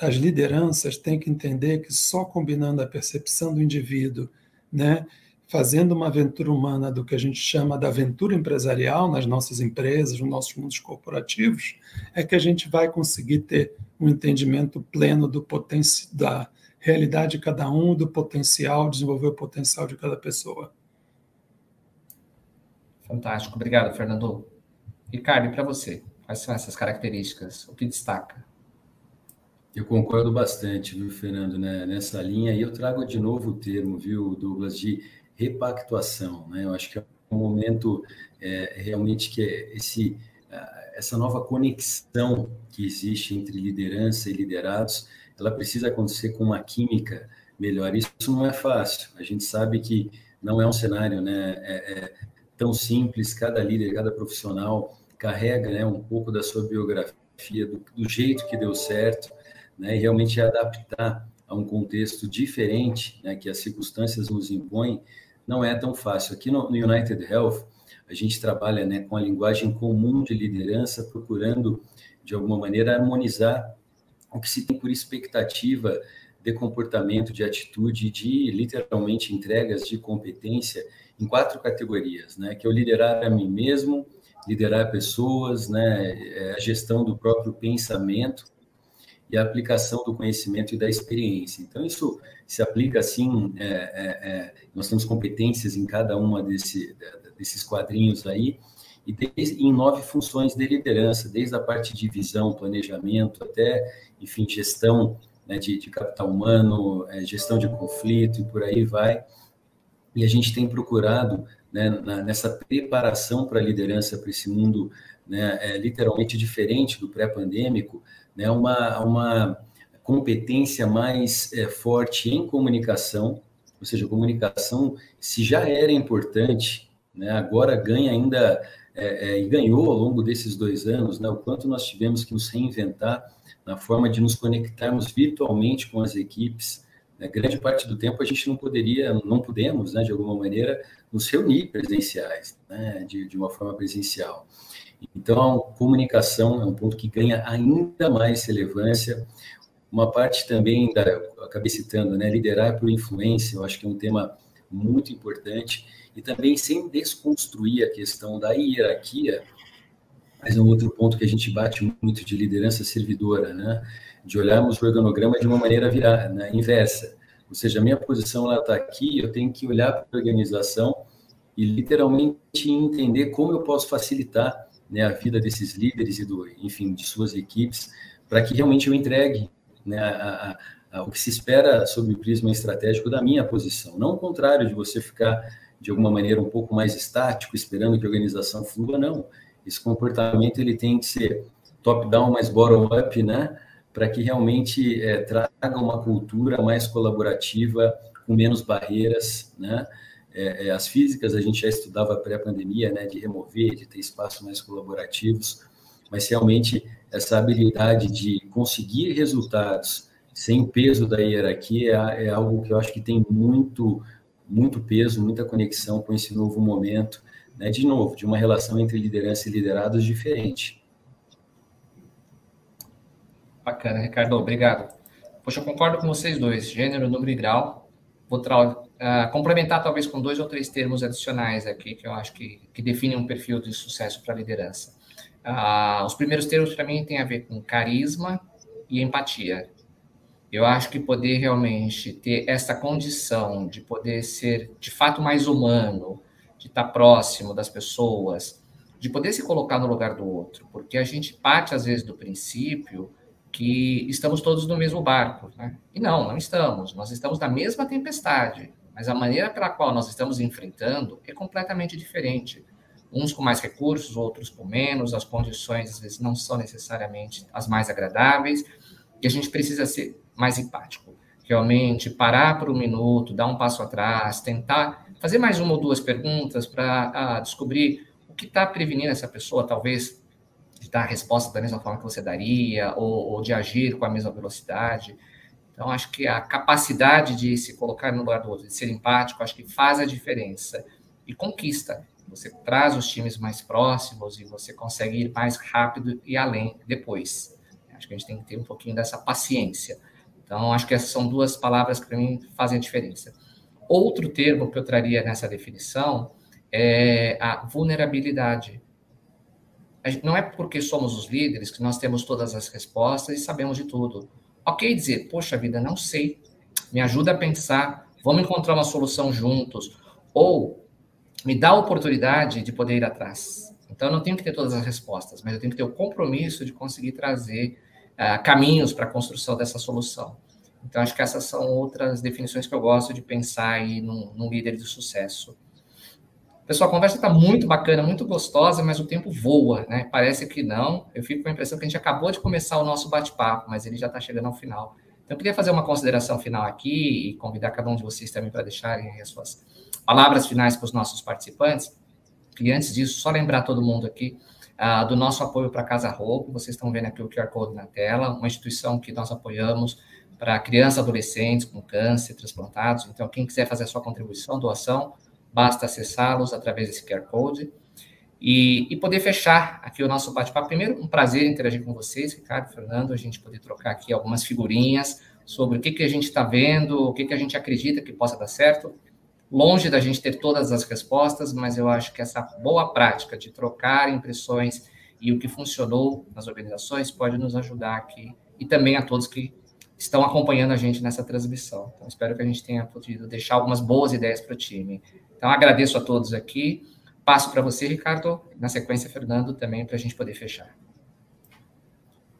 [0.00, 4.28] as lideranças têm que entender que só combinando a percepção do indivíduo,
[4.72, 5.06] né?
[5.52, 10.18] fazendo uma aventura humana do que a gente chama da aventura empresarial nas nossas empresas,
[10.18, 11.76] nos nossos mundos corporativos,
[12.14, 17.38] é que a gente vai conseguir ter um entendimento pleno do potencial da realidade de
[17.38, 20.72] cada um, do potencial, desenvolver o potencial de cada pessoa.
[23.06, 24.48] Fantástico, obrigado, Fernando.
[25.12, 27.68] Ricardo, para você, quais são essas características?
[27.68, 28.42] O que destaca?
[29.74, 31.86] Eu concordo bastante, viu, Fernando, né?
[31.86, 32.52] nessa linha.
[32.52, 35.02] E eu trago de novo o termo, viu, Douglas, de
[35.34, 36.46] repactuação.
[36.48, 36.64] Né?
[36.64, 38.04] Eu acho que é um momento
[38.40, 40.18] é, realmente que é esse,
[40.94, 45.08] essa nova conexão que existe entre liderança e liderados,
[45.38, 47.94] ela precisa acontecer com uma química melhor.
[47.94, 49.08] Isso não é fácil.
[49.16, 50.10] A gente sabe que
[50.42, 51.56] não é um cenário, né?
[51.62, 52.14] É, é,
[52.56, 58.08] tão simples, cada líder, cada profissional carrega né, um pouco da sua biografia, do, do
[58.08, 59.32] jeito que deu certo,
[59.78, 65.02] né, e realmente adaptar a um contexto diferente né, que as circunstâncias nos impõem,
[65.46, 66.34] não é tão fácil.
[66.34, 67.66] Aqui no, United Health,
[68.08, 71.82] a gente trabalha né, com a linguagem comum de liderança, procurando,
[72.24, 73.76] de alguma maneira, harmonizar
[74.32, 76.00] o que se tem por expectativa
[76.42, 80.84] de comportamento, de atitude, de literalmente entregas de competência
[81.20, 82.54] em quatro categorias, né?
[82.54, 84.06] Que é o liderar a mim mesmo,
[84.48, 88.51] liderar pessoas, né, é a gestão do próprio pensamento
[89.32, 91.62] e a aplicação do conhecimento e da experiência.
[91.62, 96.94] Então, isso se aplica assim, é, é, é, nós temos competências em cada uma desse,
[97.38, 98.58] desses quadrinhos aí,
[99.06, 103.82] e desde, em nove funções de liderança, desde a parte de visão, planejamento, até,
[104.20, 109.24] enfim, gestão né, de, de, capital humano, é, gestão de conflito e por aí vai.
[110.14, 114.92] E a gente tem procurado, né, na, nessa preparação para a liderança, para esse mundo
[115.26, 118.02] né, é, literalmente diferente do pré-pandêmico,
[118.36, 119.58] né, uma, uma
[120.02, 123.40] competência mais é, forte em comunicação,
[123.80, 128.62] ou seja, comunicação, se já era importante, né, agora ganha ainda,
[128.94, 132.32] é, é, e ganhou ao longo desses dois anos, né, o quanto nós tivemos que
[132.32, 133.24] nos reinventar
[133.64, 136.84] na forma de nos conectarmos virtualmente com as equipes.
[137.18, 140.82] Né, grande parte do tempo a gente não poderia, não podemos, né, de alguma maneira,
[141.12, 144.46] nos reunir presenciais, né, de, de uma forma presencial.
[145.14, 149.26] Então, a comunicação é um ponto que ganha ainda mais relevância.
[149.90, 151.02] Uma parte também, da,
[151.42, 154.36] acabei citando, né, liderar por influência, eu acho que é um tema
[154.70, 155.86] muito importante,
[156.16, 159.42] e também sem desconstruir a questão da hierarquia,
[160.42, 163.82] mas é um outro ponto que a gente bate muito de liderança servidora, né,
[164.24, 167.16] de olharmos o organograma de uma maneira virar, né, inversa.
[167.48, 171.04] Ou seja, a minha posição está aqui, eu tenho que olhar para a organização
[171.56, 176.92] e literalmente entender como eu posso facilitar né, a vida desses líderes e do, enfim,
[176.92, 177.90] de suas equipes,
[178.28, 179.50] para que realmente eu entregue
[179.84, 180.58] né, a,
[180.92, 183.98] a, a, o que se espera sobre o prisma estratégico da minha posição.
[183.98, 185.42] Não o contrário de você ficar
[185.80, 189.24] de alguma maneira um pouco mais estático, esperando que a organização flua, não.
[189.66, 191.46] Esse comportamento ele tem que ser
[191.82, 193.58] top-down, mais bottom-up, né?
[193.92, 199.86] Para que realmente é, traga uma cultura mais colaborativa, com menos barreiras, né?
[200.34, 204.40] É, é, as físicas a gente já estudava pré-pandemia, né, de remover, de ter espaços
[204.40, 205.64] mais colaborativos,
[206.10, 212.72] mas realmente essa habilidade de conseguir resultados sem peso da hierarquia é, é algo que
[212.72, 214.02] eu acho que tem muito,
[214.48, 217.22] muito peso, muita conexão com esse novo momento,
[217.58, 220.82] né, de novo, de uma relação entre liderança e liderados diferente.
[223.64, 224.92] Bacana, Ricardo, obrigado.
[225.44, 227.81] Poxa, eu concordo com vocês dois, gênero, número e grau.
[228.32, 232.62] Vou uh, complementar talvez com dois ou três termos adicionais aqui que eu acho que,
[232.72, 234.96] que definem um perfil de sucesso para liderança.
[235.44, 238.40] Uh, os primeiros termos para mim têm a ver com carisma
[238.88, 239.68] e empatia.
[240.50, 246.22] Eu acho que poder realmente ter essa condição de poder ser de fato mais humano,
[246.58, 248.64] de estar próximo das pessoas,
[248.98, 252.14] de poder se colocar no lugar do outro, porque a gente parte às vezes do
[252.14, 253.12] princípio
[253.52, 255.76] que estamos todos no mesmo barco, né?
[255.94, 256.94] E não, não estamos.
[256.94, 261.96] Nós estamos na mesma tempestade mas a maneira pela qual nós estamos enfrentando é completamente
[261.96, 262.64] diferente.
[263.12, 267.68] Uns com mais recursos, outros com menos, as condições às vezes não são necessariamente as
[267.68, 268.64] mais agradáveis,
[269.20, 271.14] e a gente precisa ser mais empático.
[271.44, 276.00] Realmente parar por um minuto, dar um passo atrás, tentar fazer mais uma ou duas
[276.00, 280.21] perguntas para ah, descobrir o que está prevenindo essa pessoa, talvez,
[280.82, 284.04] de dar a resposta da mesma forma que você daria, ou, ou de agir com
[284.04, 285.16] a mesma velocidade.
[285.72, 289.42] Então, acho que a capacidade de se colocar no lugar do outro, de ser empático,
[289.42, 290.84] acho que faz a diferença
[291.24, 292.04] e conquista.
[292.26, 297.56] Você traz os times mais próximos e você consegue ir mais rápido e além depois.
[297.94, 299.98] Acho que a gente tem que ter um pouquinho dessa paciência.
[300.44, 303.32] Então, acho que essas são duas palavras que para mim fazem a diferença.
[303.88, 306.32] Outro termo que eu traria nessa definição
[306.72, 308.80] é a vulnerabilidade.
[310.22, 313.84] Não é porque somos os líderes que nós temos todas as respostas e sabemos de
[313.84, 314.28] tudo
[314.64, 316.40] Ok dizer, poxa vida, não sei,
[316.92, 319.98] me ajuda a pensar, vamos encontrar uma solução juntos,
[320.32, 320.86] ou
[321.44, 323.74] me dá a oportunidade de poder ir atrás.
[323.90, 325.90] Então, eu não tenho que ter todas as respostas, mas eu tenho que ter o
[325.90, 327.78] compromisso de conseguir trazer
[328.12, 330.36] uh, caminhos para a construção dessa solução.
[330.84, 334.48] Então, acho que essas são outras definições que eu gosto de pensar aí num, num
[334.48, 335.56] líder de sucesso.
[336.66, 340.08] Pessoal, a conversa está muito bacana, muito gostosa, mas o tempo voa, né?
[340.12, 341.06] Parece que não.
[341.12, 343.84] Eu fico com a impressão que a gente acabou de começar o nosso bate-papo, mas
[343.84, 344.96] ele já está chegando ao final.
[345.24, 348.50] Então, eu queria fazer uma consideração final aqui e convidar cada um de vocês também
[348.50, 349.64] para deixarem as suas
[350.06, 351.96] palavras finais para os nossos participantes.
[352.60, 354.38] E antes disso, só lembrar todo mundo aqui
[354.78, 356.52] uh, do nosso apoio para a Casa Roupa.
[356.52, 360.00] Vocês estão vendo aqui o QR Code na tela, uma instituição que nós apoiamos
[360.38, 363.06] para crianças adolescentes com câncer, transplantados.
[363.06, 365.14] Então, quem quiser fazer a sua contribuição, doação,
[365.52, 367.72] basta acessá-los através desse QR Code
[368.40, 370.66] e, e poder fechar aqui o nosso bate-papo.
[370.66, 375.20] Primeiro, um prazer interagir com vocês, Ricardo, Fernando, a gente poder trocar aqui algumas figurinhas
[375.44, 378.12] sobre o que, que a gente está vendo, o que, que a gente acredita que
[378.12, 378.94] possa dar certo.
[379.50, 383.50] longe da gente ter todas as respostas, mas eu acho que essa boa prática de
[383.50, 384.90] trocar impressões
[385.20, 389.54] e o que funcionou nas organizações pode nos ajudar aqui e também a todos que
[389.96, 391.92] estão acompanhando a gente nessa transmissão.
[391.94, 395.00] Então, espero que a gente tenha podido deixar algumas boas ideias para o time.
[395.42, 396.84] Então, agradeço a todos aqui.
[397.24, 400.72] Passo para você, Ricardo, na sequência, Fernando, também, para a gente poder fechar.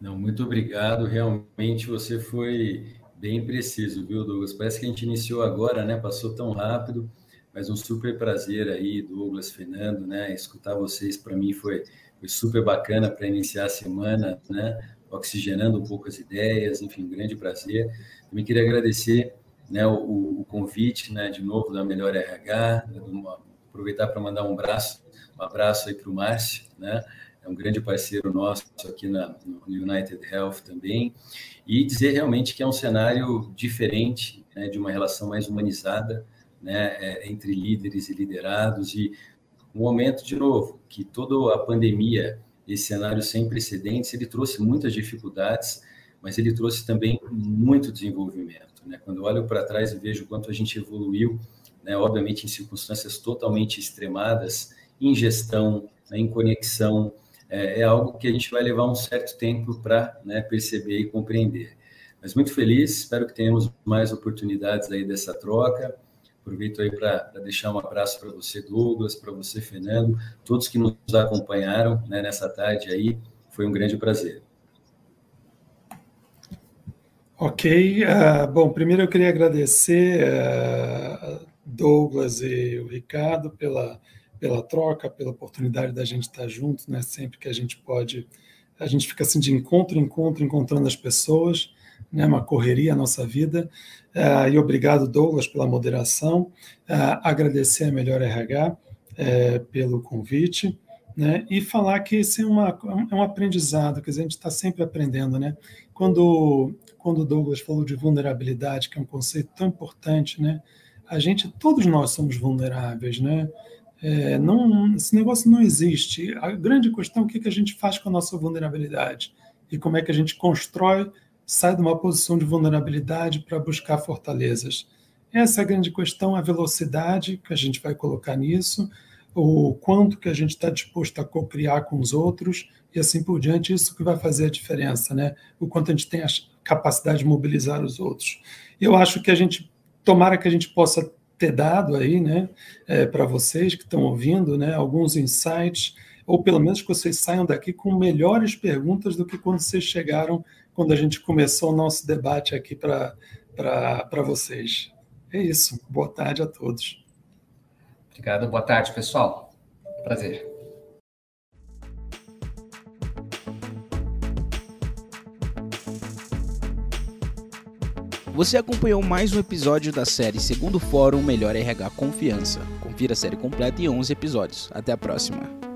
[0.01, 1.05] Não, muito obrigado.
[1.05, 4.53] Realmente você foi bem preciso, viu, Douglas?
[4.53, 5.97] Parece que a gente iniciou agora, né?
[5.97, 7.11] Passou tão rápido,
[7.53, 10.33] mas um super prazer aí, Douglas, Fernando, né?
[10.33, 11.83] Escutar vocês para mim foi,
[12.21, 14.79] foi super bacana para iniciar a semana, né?
[15.11, 17.91] Oxigenando um pouco as ideias, enfim, um grande prazer.
[18.31, 19.35] Também queria agradecer
[19.71, 22.85] né, o, o convite, né, de novo da Melhor RH,
[23.69, 25.03] aproveitar para mandar um abraço,
[25.39, 27.03] um abraço aí para o Márcio, né?
[27.45, 31.13] É um grande parceiro nosso aqui na, no United Health também,
[31.67, 36.25] e dizer realmente que é um cenário diferente, né, de uma relação mais humanizada,
[36.61, 39.13] né, é, entre líderes e liderados, e
[39.75, 42.39] um momento, de novo, que toda a pandemia,
[42.69, 45.83] esse cenário sem precedentes, ele trouxe muitas dificuldades,
[46.21, 48.72] mas ele trouxe também muito desenvolvimento.
[48.87, 49.01] Né?
[49.05, 51.39] Quando olho para trás e vejo quanto a gente evoluiu
[51.83, 57.13] né, obviamente em circunstâncias totalmente extremadas, em gestão, né, em conexão,
[57.49, 61.07] é, é, algo que a gente vai levar um certo tempo para né, perceber e
[61.07, 61.77] compreender.
[62.21, 65.97] Mas muito feliz, espero que tenhamos mais oportunidades aí dessa troca.
[66.41, 70.97] Aproveito aí para deixar um abraço para você, Douglas, para você, Fernando, todos que nos
[71.15, 73.19] acompanharam né, nessa tarde aí.
[73.51, 74.43] Foi um grande prazer.
[77.45, 78.05] Ok.
[78.05, 84.01] Uh, bom, primeiro eu queria agradecer uh, Douglas e o Ricardo pela,
[84.39, 87.03] pela troca, pela oportunidade da gente estar junto, né?
[87.03, 88.29] Sempre que a gente pode,
[88.79, 91.75] a gente fica assim de encontro encontro, encontrando as pessoas,
[92.13, 92.25] né?
[92.27, 93.69] Uma correria a nossa vida.
[94.15, 96.43] Uh, e obrigado, Douglas, pela moderação.
[96.89, 98.77] Uh, agradecer a Melhor RH
[99.19, 100.79] eh, pelo convite.
[101.15, 102.79] Né, e falar que esse é, uma,
[103.11, 105.39] é um aprendizado, que a gente está sempre aprendendo.
[105.39, 105.55] Né?
[105.93, 110.63] Quando, quando o Douglas falou de vulnerabilidade, que é um conceito tão importante, né?
[111.13, 113.47] a gente, todos nós somos vulneráveis, né?
[114.03, 116.35] É, não, esse negócio não existe.
[116.41, 119.35] A grande questão é o que, a gente faz com a nossa vulnerabilidade
[119.71, 121.13] e como é que a gente constrói,
[121.45, 124.89] sai de uma posição de vulnerabilidade para buscar fortalezas.
[125.31, 128.91] Essa é a grande questão, a velocidade que a gente vai colocar nisso,
[129.35, 133.39] o quanto que a gente está disposto a co-criar com os outros e assim por
[133.39, 135.35] diante, isso que vai fazer a diferença, né?
[135.61, 136.29] O quanto a gente tem a
[136.65, 138.41] capacidade de mobilizar os outros.
[138.81, 139.71] Eu acho que a gente
[140.05, 142.49] tomara que a gente possa ter dado aí, né,
[142.87, 145.97] é, para vocês que estão ouvindo, né, alguns insights,
[146.27, 150.45] ou pelo menos que vocês saiam daqui com melhores perguntas do que quando vocês chegaram,
[150.73, 154.93] quando a gente começou o nosso debate aqui para vocês.
[155.33, 155.81] É isso.
[155.89, 157.05] Boa tarde a todos.
[158.11, 158.49] Obrigado.
[158.49, 159.53] Boa tarde, pessoal.
[160.05, 160.52] Prazer.
[168.35, 172.61] Você acompanhou mais um episódio da série Segundo Fórum Melhor RH Confiança.
[172.81, 174.71] Confira a série completa em 11 episódios.
[174.73, 175.72] Até a próxima.